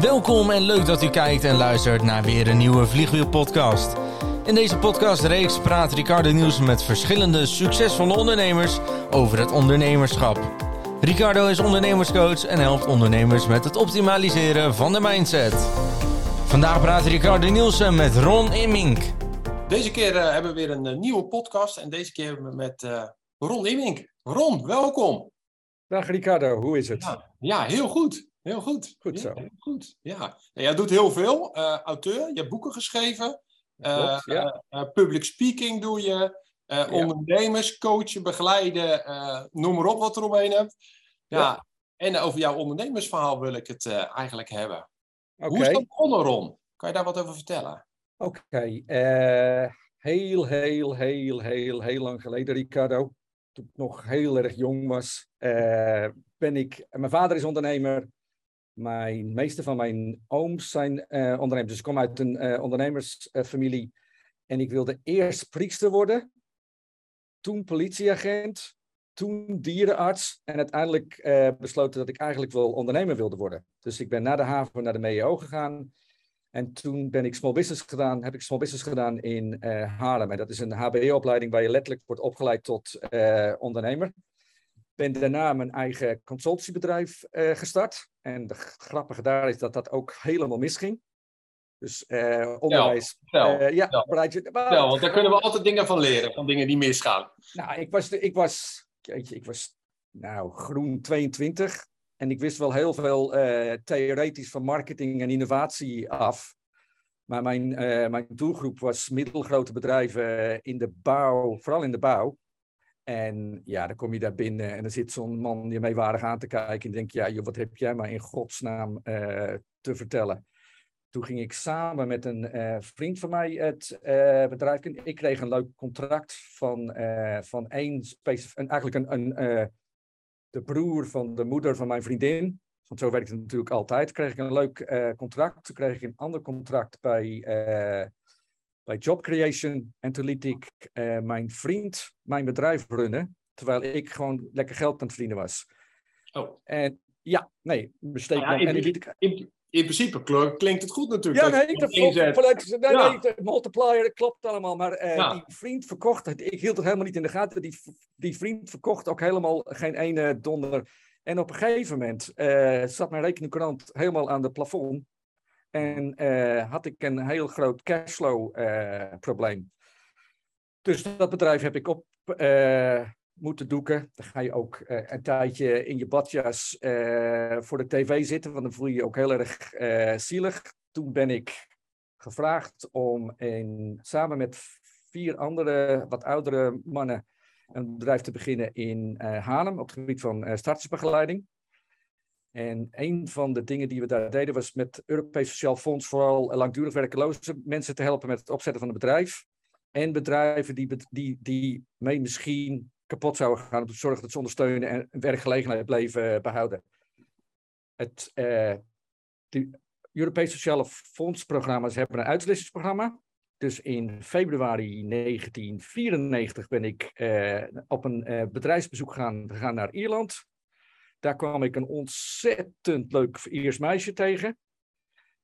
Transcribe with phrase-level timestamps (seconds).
[0.00, 3.96] Welkom en leuk dat u kijkt en luistert naar weer een nieuwe Vliegwiel-podcast.
[4.44, 8.78] In deze podcastreeks praat Ricardo Nieuws met verschillende succesvolle ondernemers
[9.10, 10.38] over het ondernemerschap.
[11.00, 15.54] Ricardo is ondernemerscoach en helpt ondernemers met het optimaliseren van de mindset.
[16.46, 18.98] Vandaag praat Ricardo Nielsen met Ron Immink.
[19.68, 22.56] Deze keer eh, hebben we weer een eh, nieuwe podcast en deze keer hebben we
[22.56, 23.02] met eh,
[23.38, 24.12] Ron Immink.
[24.22, 25.30] Ron, welkom.
[25.86, 27.02] Dag Ricardo, hoe is het?
[27.02, 28.34] Ja, ja heel goed.
[28.46, 28.96] Heel goed.
[28.98, 29.32] Goed zo.
[29.34, 29.96] Ja, goed.
[30.00, 30.18] Ja.
[30.18, 31.54] Nou, jij doet heel veel.
[31.54, 33.40] eh, auteur, je hebt boeken geschreven.
[33.76, 34.62] Eh, Klopt, ja.
[34.68, 36.44] eh, public speaking doe je.
[36.90, 39.02] ondernemers, coachen, begeleiden.
[39.52, 40.76] noem maar op wat er omheen hebt.
[41.26, 41.66] Ja.
[41.96, 44.88] En over jouw ondernemersverhaal wil ik het eigenlijk hebben.
[45.36, 46.58] Hoe is dat begonnen, Ron?
[46.76, 47.86] Kan je daar wat over vertellen?
[48.16, 48.82] oké.
[49.96, 53.10] Heel, heel, heel, heel, heel lang geleden, Ricardo.
[53.52, 55.28] Toen ik nog heel erg jong was,
[56.36, 56.86] ben ik...
[56.90, 58.08] Mijn vader is ondernemer.
[58.76, 61.68] Mijn meeste van mijn ooms zijn eh, ondernemers.
[61.68, 63.92] Dus ik kom uit een eh, ondernemersfamilie.
[64.46, 66.32] En ik wilde eerst priester worden.
[67.40, 68.76] Toen politieagent.
[69.12, 70.40] Toen dierenarts.
[70.44, 73.66] En uiteindelijk eh, besloten dat ik eigenlijk wel ondernemer wilde worden.
[73.78, 75.92] Dus ik ben naar de haven, naar de MEO gegaan.
[76.50, 79.64] En toen ben ik small business gedaan, heb ik small business gedaan in
[79.98, 80.30] Haarlem.
[80.30, 82.98] En dat is een HBO-opleiding waar je letterlijk wordt opgeleid tot
[83.58, 84.12] ondernemer.
[84.96, 88.08] Ben daarna mijn eigen consultancybedrijf eh, gestart.
[88.20, 91.00] En de grappige daar is dat dat ook helemaal misging.
[91.78, 93.18] Dus eh, onderwijs.
[93.24, 93.88] Eh, ja,
[94.32, 94.40] je.
[94.42, 97.30] vertel, want daar kunnen we altijd dingen van leren, van dingen die misgaan.
[97.52, 99.76] Nou, ik was, ik was, jeetje, ik was
[100.10, 101.86] nou, groen 22.
[102.16, 103.30] En ik wist wel heel veel
[103.84, 106.54] theoretisch van marketing en innovatie af.
[107.24, 107.68] Maar mijn,
[108.10, 112.38] mijn doelgroep was middelgrote bedrijven in de bouw, vooral in de bouw.
[113.08, 116.38] En ja, dan kom je daar binnen en dan zit zo'n man je meewarig aan
[116.38, 116.80] te kijken.
[116.80, 120.46] En je denkt, ja, joh, wat heb jij maar in godsnaam eh, te vertellen?
[121.10, 125.00] Toen ging ik samen met een eh, vriend van mij het eh, bedrijf in.
[125.04, 126.94] Ik kreeg een leuk contract van,
[127.40, 129.70] van één specif- een eigenlijk een, een,
[130.50, 132.60] de broer van de moeder van mijn vriendin.
[132.86, 134.12] Want zo werkt het natuurlijk altijd.
[134.12, 135.64] Kreeg ik een leuk contract.
[135.64, 137.44] Toen kreeg ik een ander contract bij,
[138.86, 139.94] bij Job Creation.
[140.00, 143.36] En toen liet ik eh, mijn vriend mijn bedrijf runnen.
[143.54, 145.66] Terwijl ik gewoon lekker geld aan het verdienen was.
[146.32, 146.60] Oh.
[146.64, 150.90] En ja, nee, besteed ja, en in- liet ik In, in principe kl- klinkt het
[150.92, 151.44] goed natuurlijk.
[151.44, 153.10] ja, nee, dat nee, Ja.
[153.10, 154.76] nee, de multiplier, dat klopt allemaal.
[154.76, 155.32] Maar eh, Ja.
[155.32, 156.40] die vriend verkocht het.
[156.40, 157.62] Ik hield het helemaal niet in de gaten.
[157.62, 157.78] Die,
[158.14, 160.88] die vriend verkocht ook helemaal geen ene donder.
[161.22, 165.02] En op een gegeven moment eh, zat mijn rekeningkrant helemaal aan de plafond.
[165.76, 169.72] En eh, had ik een heel groot cashflow eh, probleem.
[170.82, 172.04] Dus dat bedrijf heb ik op
[172.36, 174.10] eh, moeten doeken.
[174.14, 176.76] Dan ga je ook een tijdje in je badjas
[177.58, 180.62] voor de tv zitten, want dan voel je je ook heel erg eh, zielig.
[180.90, 181.66] Toen ben ik
[182.16, 184.58] gevraagd om in, samen met
[185.10, 187.26] vier andere, wat oudere mannen,
[187.66, 191.44] een bedrijf te beginnen in Haarlem op het gebied van startersbegeleiding.
[192.56, 196.54] En een van de dingen die we daar deden was met Europees Sociaal Fonds vooral
[196.54, 199.44] langdurig werkeloze mensen te helpen met het opzetten van een bedrijf.
[199.90, 204.38] En bedrijven die, die, die mee misschien kapot zouden gaan om te zorgen dat ze
[204.38, 206.82] ondersteunen en werkgelegenheid bleven eh, behouden.
[207.94, 208.74] Het eh,
[209.48, 209.70] de
[210.12, 213.20] Europees Sociale Fondsprogramma's hebben een uitwisselingsprogramma.
[213.56, 220.44] Dus in februari 1994 ben ik eh, op een eh, bedrijfsbezoek gaan, gegaan naar Ierland.
[221.26, 224.58] Daar kwam ik een ontzettend leuk Iers meisje tegen.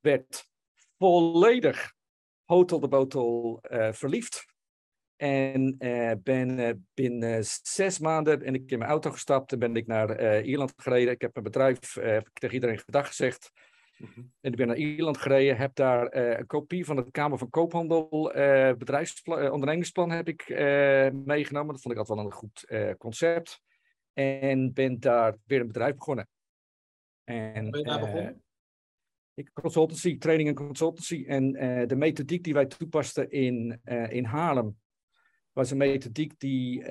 [0.00, 0.50] Werd
[0.98, 1.94] volledig
[2.44, 4.44] hotel de botel eh, verliefd.
[5.16, 9.76] En eh, ben eh, binnen zes maanden ben ik in mijn auto gestapt en ben
[9.76, 11.12] ik naar Ierland gereden.
[11.12, 13.53] Ik heb mijn bedrijf, heb ik tegen iedereen gedag gezegd.
[13.97, 14.20] Mhm.
[14.41, 18.32] En ik ben naar Ierland gereden, heb daar een kopie van het Kamer van Koophandel
[18.78, 20.49] bedrijfsplan, ondernemingsplan heb ik
[21.25, 21.72] meegenomen.
[21.72, 22.66] Dat vond ik altijd wel een goed
[22.99, 23.62] concept.
[24.12, 26.28] En ben daar weer een bedrijf begonnen.
[27.25, 28.43] En, Ben je daar eh, begonnen?
[29.35, 31.25] ik consultancy, training en consultancy.
[31.26, 34.81] En eh, de methodiek die wij toepasten in, eh, in Haarlem
[35.53, 36.82] was een methodiek die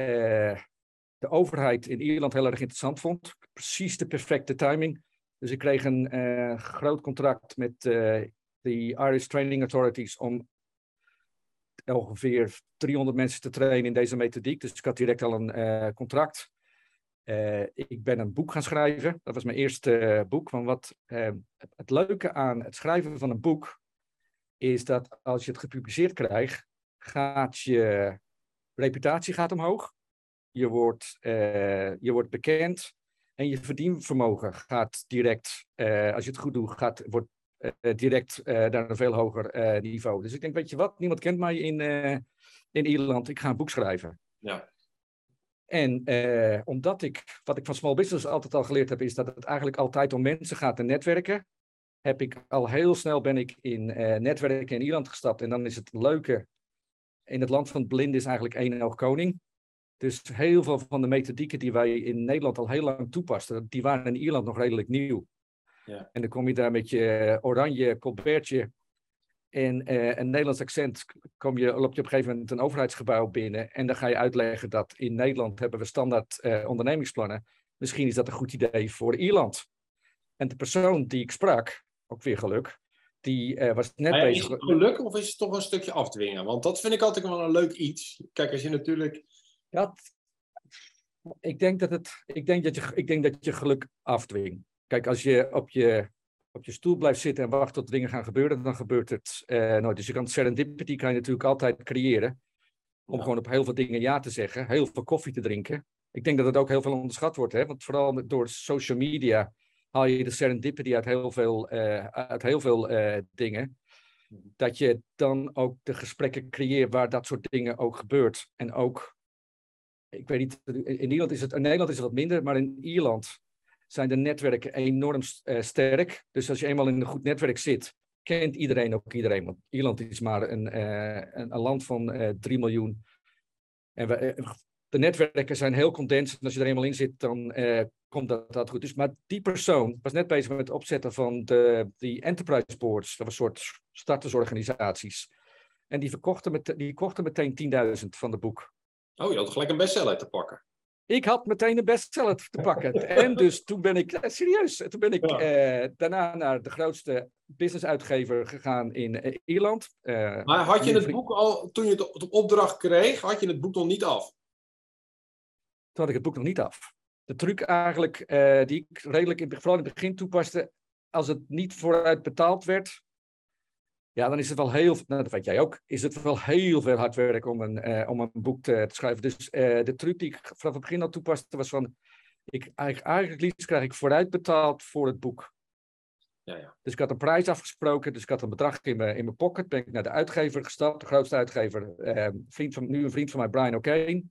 [1.17, 3.35] de overheid in Ierland heel erg interessant vond.
[3.53, 5.01] Precies de perfecte timing.
[5.37, 8.31] Dus ik kreeg een groot contract met de
[8.97, 10.47] Irish Training Authorities om
[11.85, 14.61] ongeveer 300 mensen te trainen in deze methodiek.
[14.61, 16.51] Dus ik had direct al een contract.
[17.31, 19.19] Eh, ik ben een boek gaan schrijven.
[19.23, 20.49] Dat was mijn eerste eh, boek.
[20.49, 21.29] Want wat eh,
[21.75, 23.81] het, leuke aan het schrijven van een boek
[24.57, 26.65] is dat als je het gepubliceerd krijgt,
[26.97, 28.17] gaat je
[28.75, 29.93] reputatie gaat omhoog.
[30.51, 32.93] Je wordt, eh, je wordt bekend.
[33.35, 35.65] En je verdienvermogen gaat direct,
[36.13, 37.27] als je het goed doet, gaat, wordt
[37.95, 40.21] direct naar een veel hoger niveau.
[40.21, 41.79] Dus ik denk, weet je wat, niemand kent mij in,
[42.71, 44.19] in Ierland, ik ga een boek schrijven.
[44.37, 44.70] Ja.
[45.71, 46.03] En
[46.65, 49.77] omdat ik, wat ik van small business altijd al geleerd heb, is dat het eigenlijk
[49.77, 51.45] altijd om mensen gaat en netwerken
[52.01, 55.41] heb ik al heel snel ben ik in uh, netwerken in Ierland gestapt.
[55.41, 56.47] En dan is het leuke,
[57.23, 59.39] in het land van het blind is eigenlijk één oog koning.
[59.97, 63.81] Dus heel veel van de methodieken die wij in Nederland al heel lang toepasten, die
[63.81, 65.25] waren in Ierland nog redelijk nieuw.
[65.85, 66.09] Ja.
[66.11, 68.71] En dan kom je daar met je eh, oranje colbertje
[69.51, 71.05] en uh, een Nederlands accent,
[71.37, 74.17] kom je, loop je op een gegeven moment een overheidsgebouw binnen en dan ga je
[74.17, 77.45] uitleggen dat in Nederland hebben we standaard uh, ondernemingsplannen.
[77.77, 79.65] Misschien is dat een goed idee voor Ierland.
[80.35, 82.79] En de persoon die ik sprak, ook weer geluk.
[83.19, 84.43] Die uh, was net maar bezig.
[84.43, 86.45] Is het geluk of is het toch een stukje afdwingen?
[86.45, 88.23] Want dat vind ik altijd wel een leuk iets.
[88.33, 89.23] Kijk, als je natuurlijk.
[89.69, 89.93] Ja,
[91.39, 94.63] ik denk dat, het, ik denk dat, je, ik denk dat je geluk afdwingt.
[94.87, 96.09] Kijk, als je op je,
[96.51, 99.77] op je stoel blijft zitten en wacht tot dingen gaan gebeuren, dan gebeurt het uh,
[99.77, 99.97] nooit.
[99.97, 102.41] Dus je kan serendipity kan je natuurlijk altijd creëren.
[103.05, 105.85] Om gewoon op heel veel dingen ja te zeggen, heel veel koffie te drinken.
[106.11, 107.65] Ik denk dat het ook heel veel onderschat wordt, hè?
[107.65, 109.53] want vooral door social media
[109.89, 113.77] haal je de serendipity uit heel veel, uh, uit heel veel uh, dingen.
[114.55, 118.49] Dat je dan ook de gesprekken creëert waar dat soort dingen ook gebeurt.
[118.55, 119.15] En ook,
[120.09, 122.77] ik weet niet, in Nederland is het, in Nederland is het wat minder, maar in
[122.81, 123.39] Ierland
[123.91, 126.25] zijn de netwerken enorm uh, sterk.
[126.31, 129.45] Dus als je eenmaal in een goed netwerk zit, kent iedereen ook iedereen.
[129.45, 133.03] Want Ierland is maar een, een, een land van 3 miljoen.
[133.93, 134.07] En
[134.91, 136.39] de netwerken zijn heel condensed.
[136.39, 138.81] En als je er eenmaal in zit, dan uh, komt dat, dat goed.
[138.81, 143.17] Dus, maar die persoon was net bezig met het opzetten van de, die enterprise boards.
[143.17, 145.29] Dat was een soort startersorganisaties.
[145.87, 147.73] En die, verkochten met, die kochten meteen
[148.03, 148.73] 10.000 van de boek.
[149.15, 150.63] Oh, je had gelijk een bestseller te pakken.
[151.11, 153.07] Ik had meteen een bestseller te pakken.
[153.07, 155.81] en dus toen ben ik, serieus, toen ben ik ja.
[155.83, 159.89] uh, daarna naar de grootste businessuitgever gegaan in uh, Ierland.
[160.01, 163.47] Uh, maar had je het boek al, toen je het op opdracht kreeg, had je
[163.47, 164.33] het boek nog niet af?
[165.91, 166.93] toen had ik het boek nog niet af.
[167.23, 170.71] De truc eigenlijk, uh, die ik redelijk in, vooral in het begin toepaste,
[171.09, 173.01] als het niet vooruit betaald werd,
[174.11, 176.81] ja, dan is het wel heel, nou, dat weet jij ook, is het wel heel
[176.81, 179.21] veel hard werk om een, uh, om een boek te, te schrijven.
[179.21, 181.95] Dus uh, de truc die ik vanaf het begin al toepaste was van,
[182.45, 185.53] ik, eigenlijk, eigenlijk liefst krijg ik vooruit betaald voor het boek.
[186.43, 186.75] Ja, ja.
[186.81, 189.35] Dus ik had een prijs afgesproken, dus ik had een bedrag in mijn, in mijn
[189.35, 189.67] pocket.
[189.67, 191.93] Ben ik naar de uitgever gestapt, de grootste uitgever,
[192.49, 194.23] vriend van, nu een vriend van mij, Brian O'Kane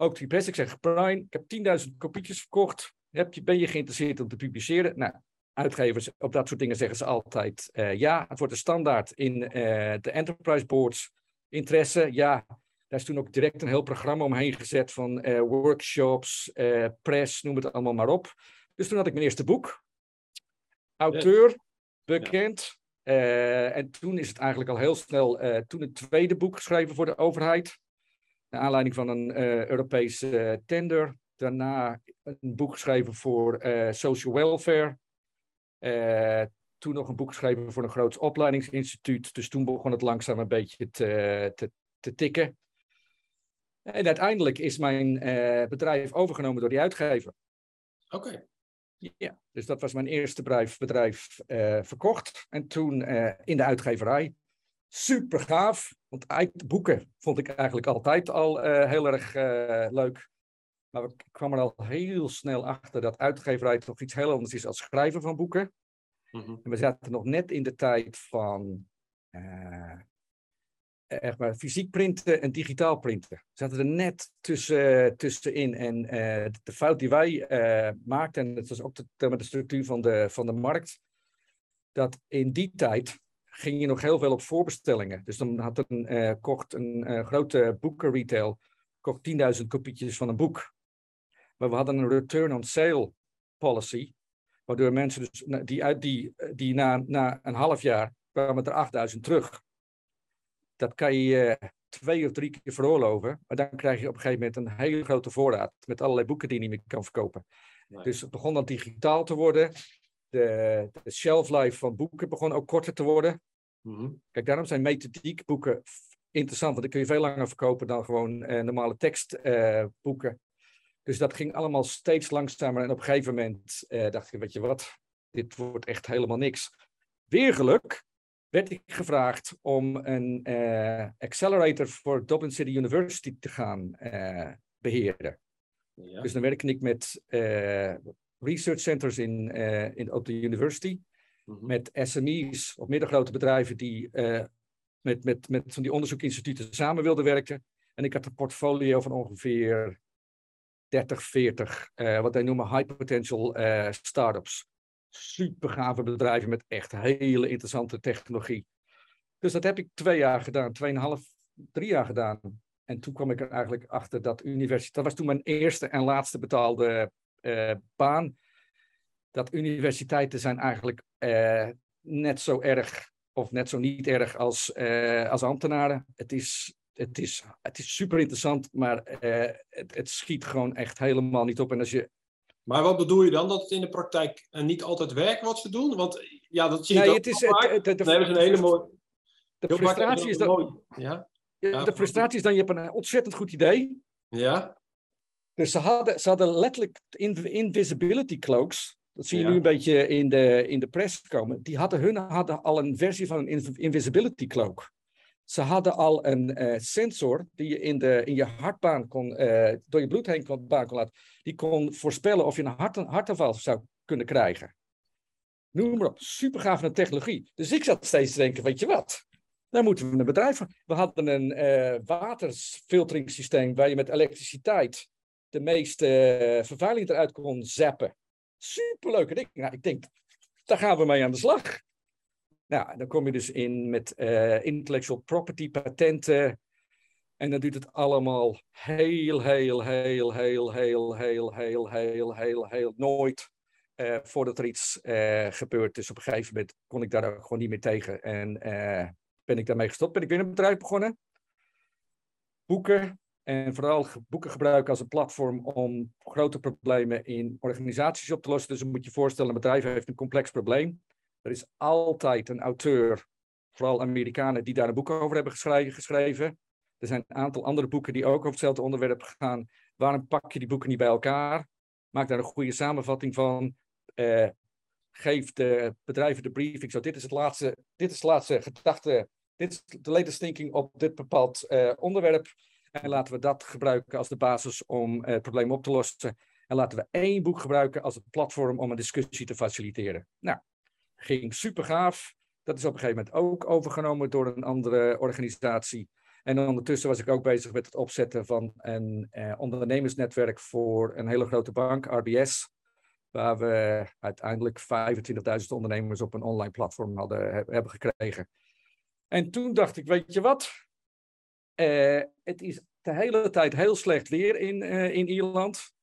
[0.00, 0.48] ook die best.
[0.48, 2.94] Ik zeg, Brian, ik heb 10.000 kopietjes verkocht.
[3.10, 4.98] Heb je, ben je geïnteresseerd om te publiceren?
[4.98, 5.12] Nou,
[5.52, 8.24] uitgevers op dat soort dingen zeggen ze altijd uh, ja.
[8.28, 9.50] Het wordt een standaard in uh,
[10.00, 11.12] de enterprise boards.
[11.48, 12.44] Interesse, ja.
[12.86, 16.52] Daar is toen ook direct een heel programma omheen gezet van uh, workshops,
[17.02, 18.34] press, noem het allemaal maar op.
[18.74, 19.84] Dus toen had ik mijn eerste boek.
[20.96, 21.56] Auteur,
[22.04, 22.78] bekend.
[23.02, 27.18] en toen is het eigenlijk al heel snel, toen een tweede boek geschreven voor de
[27.18, 27.78] overheid.
[28.48, 29.36] Naar aanleiding van een
[29.70, 31.16] Europese tender.
[31.36, 33.60] Daarna een boek geschreven voor
[33.90, 34.98] social welfare.
[36.78, 39.34] Toen nog een boek geschreven voor een groot opleidingsinstituut.
[39.34, 42.58] Dus toen begon het langzaam een beetje te, te, te tikken.
[43.82, 45.18] En uiteindelijk is mijn
[45.68, 47.32] bedrijf overgenomen door die uitgever.
[48.08, 48.26] Oké.
[48.26, 48.48] Okay.
[49.16, 51.38] Ja, dus dat was mijn eerste bedrijf, bedrijf
[51.82, 52.46] verkocht.
[52.48, 53.02] En toen
[53.44, 54.34] in de uitgeverij
[54.88, 55.94] super gaaf.
[56.08, 56.26] Want
[56.66, 59.34] boeken vond ik eigenlijk altijd al heel erg
[59.92, 60.28] leuk.
[60.90, 64.66] Maar ik kwam er al heel snel achter dat uitgeverij toch iets heel anders is
[64.66, 65.72] als schrijven van boeken.
[66.32, 68.86] En we zaten nog net in de tijd van
[69.30, 70.00] uh,
[71.06, 73.36] echt maar fysiek printen en digitaal printen.
[73.36, 75.74] We zaten er net tussen, tussenin.
[75.74, 76.02] En
[76.62, 77.46] de fout die wij
[78.04, 81.00] maakten, en dat was ook de, met de structuur van de, van de markt,
[81.92, 85.24] dat in die tijd ging je nog heel veel op voorbestellingen.
[85.24, 88.58] Dus dan had een, kocht een grote boekenretail
[89.00, 90.74] kocht 10.000 kopietjes van een boek.
[91.56, 93.12] Maar we hadden een return on sale
[93.58, 94.12] policy,
[94.70, 99.22] waardoor mensen dus, die, uit die, die na, na een half jaar kwamen er 8000
[99.22, 99.62] terug.
[100.76, 104.20] Dat kan je uh, twee of drie keer veroorloven, maar dan krijg je op een
[104.20, 107.46] gegeven moment een hele grote voorraad met allerlei boeken die je niet meer kan verkopen.
[107.88, 108.02] Nee.
[108.02, 109.72] Dus het begon dan digitaal te worden.
[110.28, 113.42] De, de shelf life van boeken begon ook korter te worden.
[113.80, 114.22] Mm-hmm.
[114.30, 115.82] Kijk, daarom zijn methodiekboeken
[116.30, 120.30] interessant, want dan kun je veel langer verkopen dan gewoon uh, normale tekstboeken.
[120.30, 120.38] Uh,
[121.02, 124.52] dus dat ging allemaal steeds langzamer en op een gegeven moment uh, dacht ik, weet
[124.52, 124.98] je wat,
[125.30, 126.70] dit wordt echt helemaal niks.
[127.24, 128.04] Weer geluk
[128.48, 130.46] werd ik gevraagd om een
[131.18, 133.96] accelerator voor Dublin City University te gaan
[134.78, 135.38] beheren.
[135.94, 136.22] Ja.
[136.22, 137.22] Dus dan werkte ik met
[138.38, 139.50] research centers in,
[139.94, 141.00] in, op de university.
[141.44, 141.66] mhm.
[141.66, 144.10] met SME's of middengrote bedrijven die
[145.00, 147.64] met, met, met van die onderzoekinstituten samen wilden werken.
[147.94, 150.00] En ik had een portfolio van ongeveer
[150.90, 154.66] 30, 40, uh, wat wij noemen high potential uh, startups.
[155.08, 158.66] Super gave bedrijven met echt hele interessante technologie.
[159.38, 161.22] Dus dat heb ik twee jaar gedaan, tweeënhalf,
[161.54, 162.40] drie jaar gedaan.
[162.84, 166.02] En toen kwam ik er eigenlijk achter dat universiteit, dat was toen mijn eerste en
[166.02, 168.36] laatste betaalde uh, baan.
[169.30, 171.02] Dat universiteiten zijn eigenlijk
[172.00, 174.74] net zo erg of net zo niet erg als,
[175.28, 176.06] als ambtenaren.
[176.16, 181.44] Het is, het, is, het is super interessant, maar het, het schiet gewoon echt helemaal
[181.44, 181.72] niet op.
[181.72, 182.10] En als je
[182.62, 183.48] maar wat bedoel je dan?
[183.48, 185.96] Dat het in de praktijk niet altijd werkt wat ze doen?
[185.96, 188.88] Want ja, dat zie je nee, het is, het, het, een hele mooie...
[189.58, 190.72] De frustratie is dat...
[190.96, 191.28] Ja?
[191.58, 194.02] Ja, de frustratie is dan, je hebt een ontzettend goed idee.
[194.28, 194.80] Ja.
[195.54, 197.00] Dus ze hadden, ze hadden letterlijk
[197.42, 198.98] invisibility cloaks.
[199.12, 201.62] Dat zie je nu een beetje in de, in de press komen.
[201.62, 204.92] Die hadden, hun hadden al een versie van een invisibility cloak.
[205.50, 209.72] Ze hadden al een uh, sensor die je in, de, in je hartbaan kon, uh,
[209.86, 211.12] door je bloed heen kon, kon laten.
[211.42, 214.74] Die kon voorspellen of je een hart, hartaanval zou kunnen krijgen.
[215.70, 217.50] Noem maar op, super gaaf technologie.
[217.54, 219.26] Dus ik zat steeds te denken, weet je wat?
[219.68, 220.74] Daar moeten we een bedrijf van.
[220.86, 225.08] We hadden een uh, waterfilteringssysteem waar je met elektriciteit
[225.48, 228.16] de meeste vervuiling eruit kon zappen.
[228.58, 229.48] Superleuke ding.
[229.52, 230.04] Nou, ik denk,
[230.64, 231.80] daar gaan we mee aan de slag.
[232.70, 236.60] Nou, dan kom je dus in met uh, intellectual property, patenten.
[237.36, 242.94] En dan duurt het allemaal heel, heel, heel, heel, heel, heel, heel, heel, heel, heel,
[242.96, 243.50] nooit
[243.96, 245.94] uh, voordat er iets uh, gebeurt.
[245.94, 248.22] Dus op een gegeven moment kon ik daar ook gewoon niet meer tegen.
[248.22, 248.52] En
[249.44, 250.12] ben ik daarmee gestopt.
[250.12, 251.18] Ben ik weer een bedrijf begonnen.
[252.66, 253.20] Boeken.
[253.42, 258.68] En vooral boeken gebruiken als een platform om grote problemen in organisaties op te lossen.
[258.68, 261.00] Dus dan moet je voorstellen, een bedrijf heeft een complex probleem.
[261.42, 263.26] Er is altijd een auteur,
[263.72, 265.52] vooral Amerikanen, die daar een boek over hebben
[265.92, 266.58] geschreven.
[266.98, 269.68] Er zijn een aantal andere boeken die ook over hetzelfde onderwerp gaan.
[269.96, 271.68] Waarom pak je die boeken niet bij elkaar?
[272.10, 273.74] Maak daar een goede samenvatting van.
[274.14, 274.48] Uh,
[275.10, 276.92] geef de bedrijven de briefing.
[276.92, 279.28] Zo, dit is het laatste, dit is het laatste gedachte
[279.60, 282.54] dit is de latest thinking op dit bepaald uh, onderwerp.
[282.90, 286.36] En laten we dat gebruiken als de basis om uh, het probleem op te lossen.
[286.66, 290.26] En laten we één boek gebruiken als het platform om een discussie te faciliteren.
[290.38, 290.58] Nou,
[291.22, 292.34] ging super gaaf.
[292.62, 296.08] Dat is op een gegeven moment ook overgenomen door een andere organisatie.
[296.42, 301.28] En ondertussen was ik ook bezig met het opzetten van een uh, ondernemersnetwerk voor een
[301.28, 302.70] hele grote bank, RBS.
[303.30, 308.48] Waar we uiteindelijk 25.000 ondernemers op een online platform hadden, hebben gekregen.
[309.28, 310.70] En toen dacht ik, weet je wat?
[311.74, 315.94] Uh, het is de hele tijd heel slecht weer in, uh, in Ierland.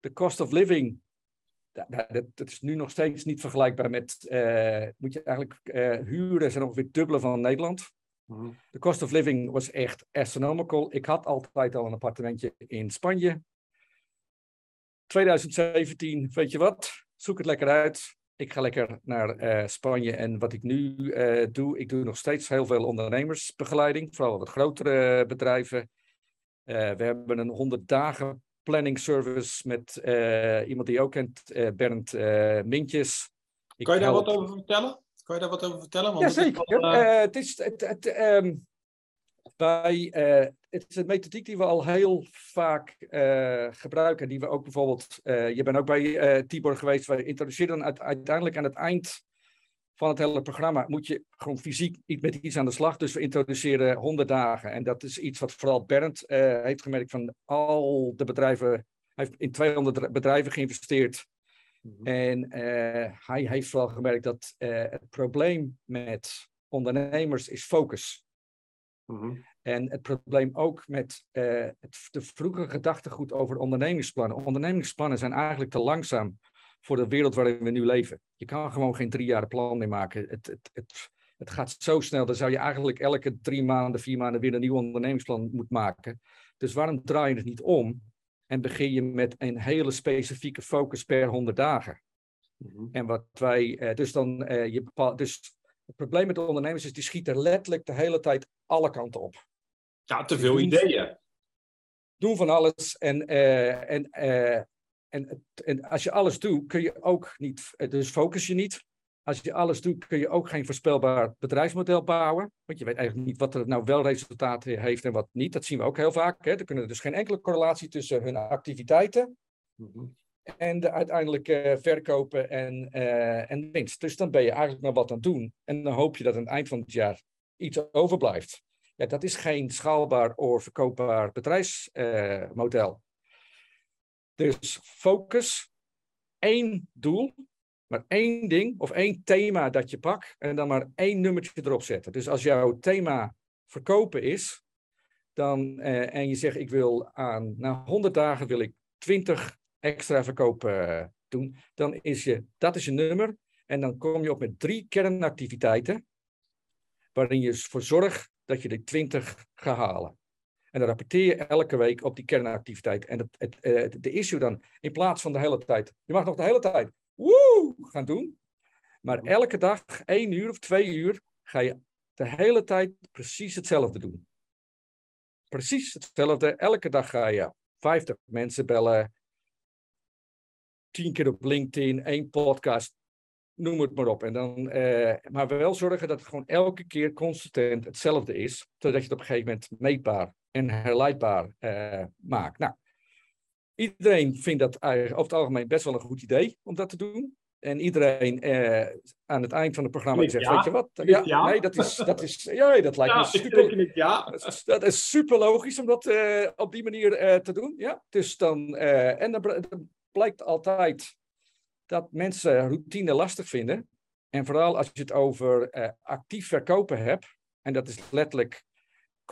[0.00, 1.00] De cost of living,
[1.72, 5.60] dat, dat, is nu nog steeds niet vergelijkbaar met, uh, moet je eigenlijk
[6.06, 7.90] huren, zijn ongeveer dubbele van Nederland.
[8.24, 8.50] Mhm.
[8.70, 10.94] De cost of living was echt astronomical.
[10.94, 13.42] Ik had altijd al een appartementje in Spanje.
[15.06, 16.90] 2017, weet je wat?
[17.16, 20.16] Zoek het lekker uit ik ga lekker naar uh, Spanje.
[20.16, 24.48] En wat ik nu uh, doe, ik doe nog steeds heel veel ondernemersbegeleiding, vooral wat
[24.48, 25.90] grotere bedrijven.
[26.64, 29.96] Uh, we hebben een 100 dagen planning service met
[30.68, 31.42] iemand die je ook kent,
[31.74, 32.12] Bernd
[32.64, 33.30] Mintjes.
[33.76, 35.00] Ik kan je daar wat over vertellen?
[35.22, 36.12] Kan je daar wat over vertellen?
[36.12, 37.20] Want ja, zeker.
[37.20, 38.66] het is, het, het, um,
[39.56, 44.28] bij, uh, het is een methodiek die we al heel vaak uh, gebruiken.
[44.28, 48.56] Die we ook bijvoorbeeld, uh, je bent ook bij Tibor geweest, wij introduceren dan uiteindelijk
[48.56, 49.22] aan het eind
[49.94, 52.96] van het hele programma, moet je gewoon fysiek met iets aan de slag.
[52.96, 54.72] Dus we introduceren 100 dagen.
[54.72, 58.68] En dat is iets wat vooral Bernd heeft gemerkt van al de bedrijven.
[59.14, 61.26] Hij heeft in 200 bedrijven geïnvesteerd.
[61.80, 62.06] Mm-hmm.
[62.06, 62.50] En
[63.26, 68.24] hij heeft vooral gemerkt dat het probleem met ondernemers is focus.
[69.04, 74.36] Mm En het probleem ook met het, de vroege gedachtegoed over ondernemingsplannen.
[74.36, 76.38] Ondernemingsplannen zijn eigenlijk te langzaam
[76.84, 78.20] voor de wereld waarin we nu leven.
[78.36, 80.26] Je kan gewoon geen drie jaar plan mee maken.
[80.28, 84.18] Het, het, het, het gaat zo snel, dan zou je eigenlijk elke drie maanden, vier
[84.18, 86.20] maanden weer een nieuw ondernemingsplan moeten maken.
[86.56, 88.02] Dus waarom draai je het niet om
[88.46, 92.02] en begin je met een hele specifieke focus per honderd dagen?
[92.56, 95.54] Mm En wat wij, uh, dus dan, uh, je bepaalt, dus
[95.86, 99.46] het probleem met de ondernemers is, die schieten letterlijk de hele tijd alle kanten op.
[100.04, 101.18] Ja, te veel ideeën.
[102.16, 102.96] Doen van alles.
[102.98, 104.62] En, uh, en, uh,
[105.12, 108.84] en, en als je alles doet, kun je ook niet, dus focus je niet.
[109.22, 112.52] Als je alles doet, kun je ook geen voorspelbaar bedrijfsmodel bouwen.
[112.64, 115.52] Want je weet eigenlijk niet wat er nou wel resultaat heeft en wat niet.
[115.52, 116.44] Dat zien we ook heel vaak.
[116.44, 116.50] Hè.
[116.50, 119.36] Er kunnen dus geen enkele correlatie tussen hun activiteiten
[119.74, 120.16] mm
[120.56, 124.00] en de uiteindelijke verkopen en, uh, en winst.
[124.00, 125.52] Dus dan ben je eigenlijk nog wat aan het doen.
[125.64, 127.22] En dan hoop je dat aan het eind van het jaar
[127.56, 128.62] iets overblijft.
[128.96, 133.00] Ja, dat is geen schaalbaar of verkoopbaar bedrijfsmodel.
[134.42, 135.72] Dus focus,
[136.38, 137.34] één doel,
[137.86, 141.82] maar één ding of één thema dat je pakt en dan maar één nummertje erop
[141.82, 142.12] zetten.
[142.12, 143.34] Dus als jouw thema
[143.66, 144.62] verkopen is,
[145.32, 150.24] dan, eh, en je zegt ik wil aan, na 100 dagen wil ik 20 extra
[150.24, 153.36] verkopen eh, doen, dan is je, dat is je nummer.
[153.66, 156.06] En dan kom je op met drie kernactiviteiten,
[157.12, 160.18] waarin je ervoor zorgt dat je de 20 gaat halen.
[160.72, 163.04] En dan rapporteer je elke week op die kernactiviteit.
[163.04, 166.24] En het, het, eh, de issue dan, in plaats van de hele tijd, je mag
[166.24, 168.38] nog de hele tijd woe gaan doen,
[169.00, 171.78] maar elke dag, één uur of twee uur, ga je
[172.14, 174.26] de hele tijd precies hetzelfde doen.
[175.48, 176.56] Precies hetzelfde.
[176.56, 179.12] Elke dag ga je 50 mensen bellen,
[180.90, 182.94] tien keer op LinkedIn, één podcast,
[183.54, 184.22] noem het maar op.
[184.22, 188.96] En dan, uh, maar wel zorgen dat het gewoon elke keer consistent hetzelfde is, zodat
[188.96, 192.58] je het op een gegeven moment meetbaar en herleidbaar uh, maakt.
[192.58, 192.72] Nou,
[193.74, 197.36] iedereen vindt dat over het algemeen best wel een goed idee om dat te doen.
[197.58, 200.88] En iedereen eh, aan het eind van het programma zegt, weet je wat?
[200.92, 204.24] Ja, ja, nee, dat is, dat is, ja, dat lijkt me super, ja.
[204.64, 207.74] dat, is, super logisch om dat uh, op die manier te doen.
[207.76, 211.16] Ja, dus dan, en dan, blijkt altijd
[211.86, 213.88] dat mensen routine lastig vinden.
[214.30, 215.70] En vooral als je het over
[216.02, 218.64] actief verkopen hebt, en dat is letterlijk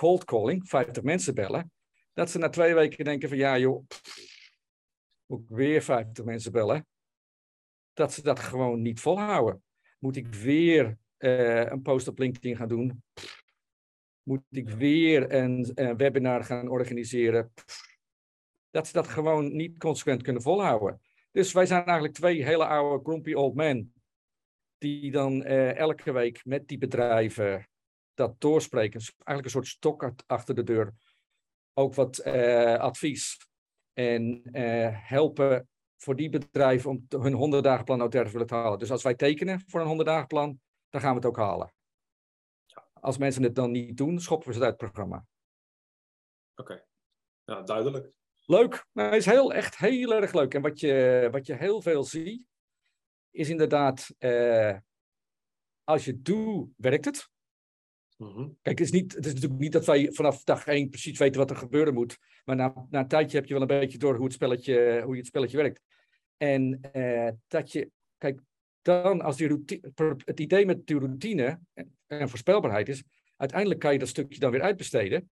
[0.01, 1.73] cold calling, 50 mensen bellen,
[2.13, 3.87] dat ze na twee weken denken van ja joh,
[5.27, 6.87] moet ik weer 50 mensen bellen
[7.93, 9.63] dat ze dat gewoon niet volhouden.
[9.99, 13.03] Moet ik weer uh, een post op LinkedIn gaan doen?
[14.23, 17.53] Moet ik weer een, een webinar gaan organiseren?
[18.71, 21.01] Dat ze dat gewoon niet consequent kunnen volhouden.
[21.31, 23.95] Dus wij zijn eigenlijk twee hele oude grumpy old men.
[24.79, 27.70] Die dan uh, elke week met die bedrijven
[28.21, 29.01] dat doorspreken.
[29.01, 30.93] eigenlijk een soort stok achter de deur.
[31.75, 33.49] Ook wat uh, advies.
[33.93, 34.41] En
[34.93, 38.79] helpen voor die bedrijven om hun 100 dagen plan nou te willen halen.
[38.79, 41.73] Dus als wij tekenen voor een 100 dagen plan, dan gaan we het ook halen.
[42.93, 45.27] Als mensen het dan niet doen, schoppen we ze uit het programma.
[46.55, 46.85] Oké,
[47.45, 48.13] ja, duidelijk.
[48.45, 50.55] Leuk, nou, is heel, echt heel erg leuk.
[50.55, 52.47] En wat je, wat je heel veel ziet,
[53.31, 54.77] is inderdaad, eh,
[55.85, 57.31] als je doet, werkt het.
[58.21, 58.49] Mhm.
[58.63, 61.41] Kijk, het is, niet, het is natuurlijk niet dat wij vanaf dag één precies weten
[61.41, 62.19] wat er gebeuren moet.
[62.45, 65.13] Maar na, na een tijdje heb je wel een beetje door hoe, het spelletje, hoe
[65.13, 65.81] je het spelletje werkt.
[66.37, 68.41] En uh, dat je, kijk,
[68.83, 71.61] dan als die routine, het idee met die routine
[72.07, 73.03] en, voorspelbaarheid is,
[73.37, 75.31] uiteindelijk kan je dat stukje dan weer uitbesteden.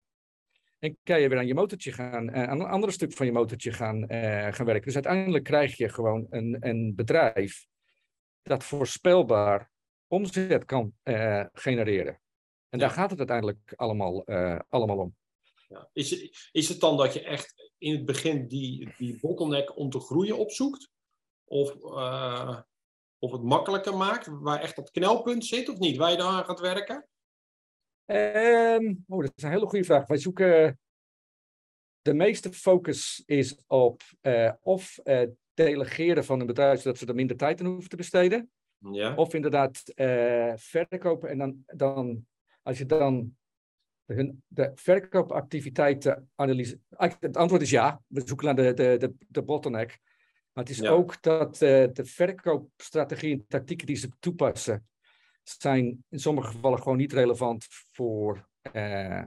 [0.78, 3.32] En kan je weer aan je motortje gaan, uh, aan een ander stuk van je
[3.32, 4.84] motortje gaan, uh, gaan werken.
[4.84, 7.66] Dus uiteindelijk krijg je gewoon een, een bedrijf
[8.42, 9.70] dat voorspelbaar
[10.06, 10.94] omzet kan
[11.52, 12.20] genereren.
[12.68, 14.24] En daar gaat het uiteindelijk allemaal,
[14.68, 15.16] allemaal om.
[15.68, 15.88] Ja.
[15.92, 20.00] Is, is het dan dat je echt in het begin die, die bottleneck om te
[20.00, 20.90] groeien opzoekt?
[21.44, 22.60] Of, uh,
[23.18, 26.44] of het makkelijker maakt, waar echt dat knelpunt zit of niet, waar je dan aan
[26.44, 27.08] gaat werken?
[28.06, 30.06] Um, oh, dat is een hele goede vraag.
[30.06, 30.80] Wij zoeken.
[32.02, 35.22] De meeste focus is op uh, of uh,
[35.54, 38.50] delegeren van een bedrijf zodat ze er minder tijd aan hoeven te besteden.
[38.78, 39.14] Ja.
[39.14, 39.82] Of inderdaad
[40.54, 42.26] verkopen en dan, dan
[42.68, 43.36] als je dan
[44.04, 46.80] hun, de verkoopactiviteiten analyse.
[47.20, 48.02] Het antwoord is ja.
[48.06, 49.98] We zoeken naar de, de, de, de bottleneck.
[50.52, 54.88] Maar het is ook dat uh, de verkoopstrategieën en tactieken die ze toepassen,
[55.42, 59.24] zijn in sommige gevallen gewoon niet relevant voor, uh,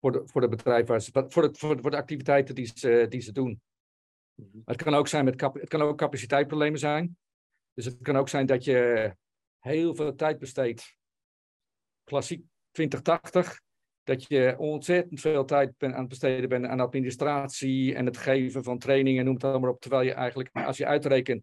[0.00, 3.20] voor, de, voor de bedrijven, voor, de, voor, de, voor de activiteiten die ze, die
[3.20, 3.60] ze doen.
[4.34, 4.58] Mhm.
[4.64, 7.18] Het kan ook zijn met het kan ook capaciteitsproblemen zijn.
[7.74, 9.12] Dus het kan ook zijn dat je
[9.58, 10.98] heel veel tijd besteedt.
[12.10, 13.60] Klassiek 2080
[14.04, 18.62] dat je ontzettend veel tijd ben, aan het besteden bent aan administratie en het geven
[18.62, 19.80] van trainingen, noem het allemaal op.
[19.80, 21.42] Terwijl je eigenlijk, als je uitrekent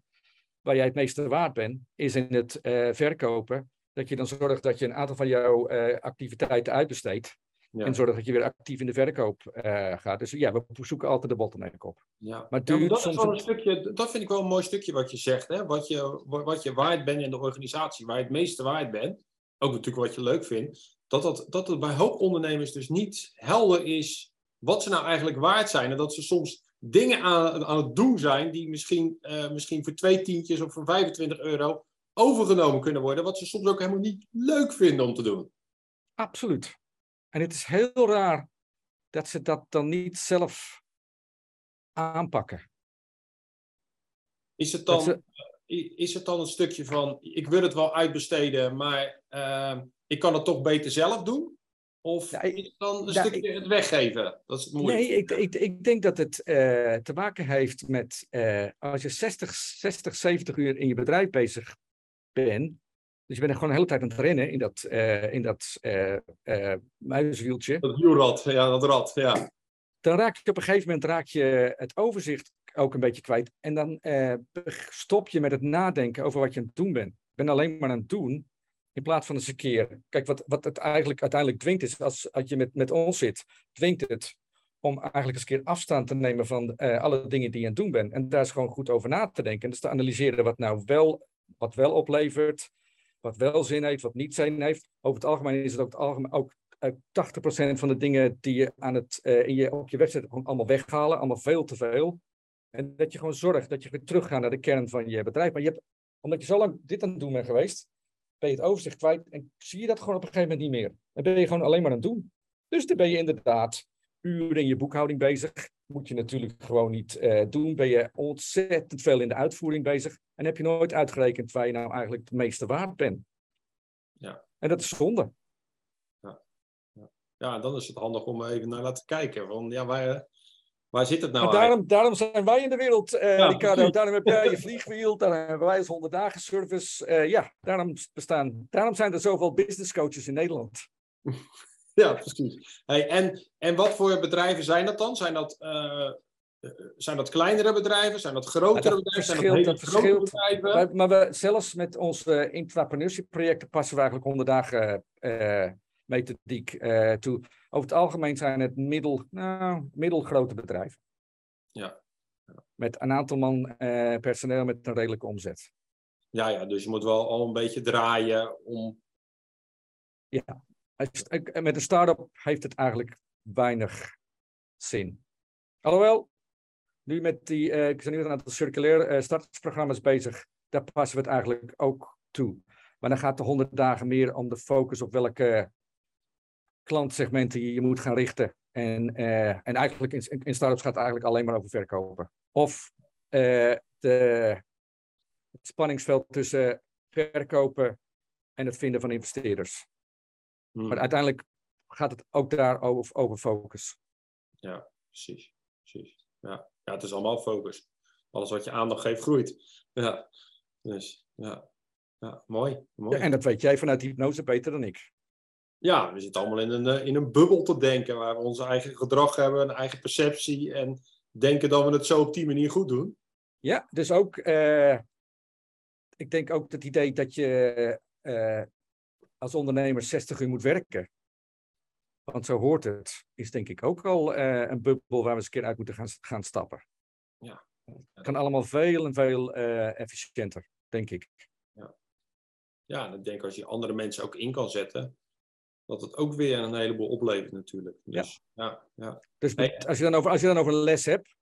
[0.60, 3.70] waar jij het meeste waard bent, is in het uh, verkopen.
[3.92, 7.36] Dat je dan zorgt dat je een aantal van jouw uh, activiteiten uitbesteedt.
[7.72, 10.18] En zorg dat je weer actief in de verkoop uh, gaat.
[10.18, 12.04] Dus ja, we zoeken altijd de bottleneck op.
[12.16, 13.22] Ja, maar, ja, maar dat, soms...
[13.22, 15.48] een stukje, dat vind ik wel een mooi stukje wat je zegt.
[15.48, 15.66] Hè?
[15.66, 19.26] Wat, je, wat je waard bent in de organisatie, waar je het meeste waard bent.
[19.58, 23.30] Ook natuurlijk wat je leuk vindt dat, dat, dat het bij hoop ondernemers dus niet
[23.34, 25.90] helder is wat ze nou eigenlijk waard zijn.
[25.90, 29.94] En dat ze soms dingen aan, aan het doen zijn die misschien, uh, misschien voor
[29.94, 33.24] twee tientjes of voor 25 euro overgenomen kunnen worden.
[33.24, 35.52] Wat ze soms ook helemaal niet leuk vinden om te doen.
[36.14, 36.78] Absoluut.
[37.28, 38.48] En het is heel raar
[39.10, 40.82] dat ze dat dan niet zelf
[41.92, 42.70] aanpakken.
[44.54, 45.22] Is het dan,
[45.76, 50.34] is het dan een stukje van, ik wil het wel uitbesteden, maar uh, ik kan
[50.34, 51.56] het toch beter zelf doen?
[52.00, 54.40] Of ja, is het dan een stukje het weggeven?
[54.46, 54.98] Dat is het moeilijk.
[54.98, 59.08] Nee, ik, ik, ik denk dat het uh, te maken heeft met uh, als je
[59.08, 61.76] 60, 60, 70 uur in je bedrijf bezig
[62.32, 62.72] bent.
[63.26, 65.78] Dus je bent gewoon de hele tijd aan het rennen in dat, uh, in dat
[66.96, 67.78] muiswieltje.
[67.78, 69.50] Dat wielrad, ja, dat rad, ja.
[70.00, 73.50] Dan raak je op een gegeven moment raak je het overzicht ook een beetje kwijt.
[73.60, 74.00] En dan
[74.88, 77.08] stop je met het nadenken over wat je aan het doen bent.
[77.08, 78.46] Je bent alleen maar aan het doen
[78.98, 80.00] in plaats van eens een keer.
[80.08, 83.44] Kijk, wat, wat het eigenlijk uiteindelijk dwingt is, als, als je met, met ons zit,
[83.72, 84.36] dwingt het
[84.80, 87.72] om eigenlijk eens een keer afstand te nemen van uh, alle dingen die je aan
[87.72, 88.12] het doen bent.
[88.12, 89.62] En daar is gewoon goed over na te denken.
[89.62, 91.26] En dus te analyseren wat nou wel,
[91.58, 92.70] wat wel oplevert,
[93.20, 94.88] wat wel zin heeft, wat niet zin heeft.
[95.00, 98.36] Over het algemeen is het ook, het algemeen, ook uh, eh, 80% van de dingen
[98.40, 102.20] die je, aan het, in je op je website allemaal weghalen, allemaal veel te veel.
[102.70, 105.52] En dat je gewoon zorgt dat je weer teruggaat naar de kern van je bedrijf.
[105.52, 105.80] Maar je hebt,
[106.20, 107.88] omdat je zo lang dit aan het doen bent geweest,
[108.38, 110.80] ben je het overzicht kwijt en zie je dat gewoon op een gegeven moment niet
[110.80, 110.94] meer.
[111.12, 112.32] Dan ben je gewoon alleen maar aan het doen.
[112.68, 113.86] Dus dan ben je inderdaad
[114.20, 115.52] uren in je boekhouding bezig.
[115.86, 117.74] Moet je natuurlijk gewoon niet uh, doen.
[117.74, 120.18] Ben je ontzettend veel in de uitvoering bezig.
[120.34, 123.20] En heb je nooit uitgerekend waar je nou eigenlijk het meeste waard bent.
[124.12, 124.44] Ja.
[124.58, 125.32] En dat is zonde.
[126.20, 126.42] Ja.
[126.92, 127.10] Ja.
[127.36, 129.46] ja, dan is het handig om even naar te kijken.
[129.46, 130.26] Van, ja, waar,
[130.90, 133.90] Waar zit het nou daarom, daarom, zijn wij in de wereld, uh, Ricardo.
[133.90, 137.06] Daarom heb jij je vliegwiel, daarom hebben wij als 100 dagen service.
[137.06, 140.78] Uh, ja, daarom, bestaan, daarom zijn er zoveel business coaches in Nederland.
[141.94, 142.82] Ja, precies.
[142.86, 145.16] Hey, en, en wat voor bedrijven zijn dat dan?
[145.16, 146.12] Zijn dat, uh,
[146.96, 148.20] zijn dat kleinere bedrijven?
[148.20, 149.36] Zijn dat grotere dat bedrijven?
[149.36, 150.24] Zijn dat, dat verschilt.
[150.24, 150.72] bedrijven?
[150.72, 155.04] Wij, maar we, zelfs met onze intrapreneurship projecten passen we eigenlijk 100 dagen
[156.08, 156.70] methodiek
[157.20, 157.40] toe.
[157.70, 160.98] Over het algemeen zijn het middel, nou, middelgrote bedrijven.
[161.70, 162.02] Ja.
[162.74, 165.72] Met een aantal man eh, personeel met een redelijke omzet.
[166.30, 169.02] Ja, ja, dus je moet wel al een beetje draaien om.
[170.28, 170.64] Ja,
[171.52, 174.16] met een start-up heeft het eigenlijk weinig
[174.76, 175.24] zin.
[175.80, 176.30] Alhoewel,
[177.02, 180.84] nu met die, uh, ik ben nu met een aantal circulair uh, startersprogramma's bezig, daar
[180.92, 182.56] passen we het eigenlijk ook toe.
[182.98, 185.72] Maar dan gaat de 100 dagen meer om de focus op welke
[186.88, 188.54] klantsegmenten je, je moet gaan richten.
[188.70, 192.32] En, uh, en eigenlijk in, in startups gaat het eigenlijk alleen maar over verkopen.
[192.52, 192.92] Of
[193.30, 194.62] uh, de,
[195.50, 198.00] het spanningsveld tussen verkopen
[198.54, 199.86] en het vinden van investeerders.
[200.70, 200.88] Hmm.
[200.88, 201.44] Maar uiteindelijk
[201.88, 203.98] gaat het ook daar over, over focus.
[204.50, 205.54] Ja, precies.
[205.82, 206.26] precies.
[206.40, 206.70] Ja.
[206.84, 207.90] ja, het is allemaal focus.
[208.30, 209.56] Alles wat je aandacht geeft, groeit.
[209.92, 210.28] Ja,
[210.80, 211.70] dus ja,
[212.18, 212.86] ja mooi.
[212.94, 213.16] mooi.
[213.16, 215.12] Ja, en dat weet jij vanuit hypnose beter dan ik.
[215.78, 218.64] Ja, we zitten allemaal in een, eh, in een bubbel te denken, waar we onze
[218.64, 220.98] eigen gedrag hebben, een eigen perceptie en
[221.30, 223.16] denken dat we het zo op die manier goed doen.
[223.60, 224.98] Ja, dus ook, uh,
[226.16, 228.62] ik denk ook het idee dat je uh,
[229.38, 231.10] als ondernemer 60 uur moet werken.
[232.24, 235.44] Want zo hoort het, is denk ik ook al uh, een bubbel waar we eens
[235.44, 236.86] een keer uit moeten gaan, gaan stappen.
[237.38, 237.66] Ja.
[237.84, 241.28] Het kan allemaal veel en veel efficiënter, denk ik.
[241.72, 241.94] Ja.
[242.84, 245.18] ja, en ik denk als je andere mensen ook in kan zetten,
[245.88, 247.96] dat het ook weer een heleboel oplevert natuurlijk.
[248.04, 248.82] Dus, ja.
[248.94, 251.36] Ja, dus als, je dan over, als je dan over een les hebt,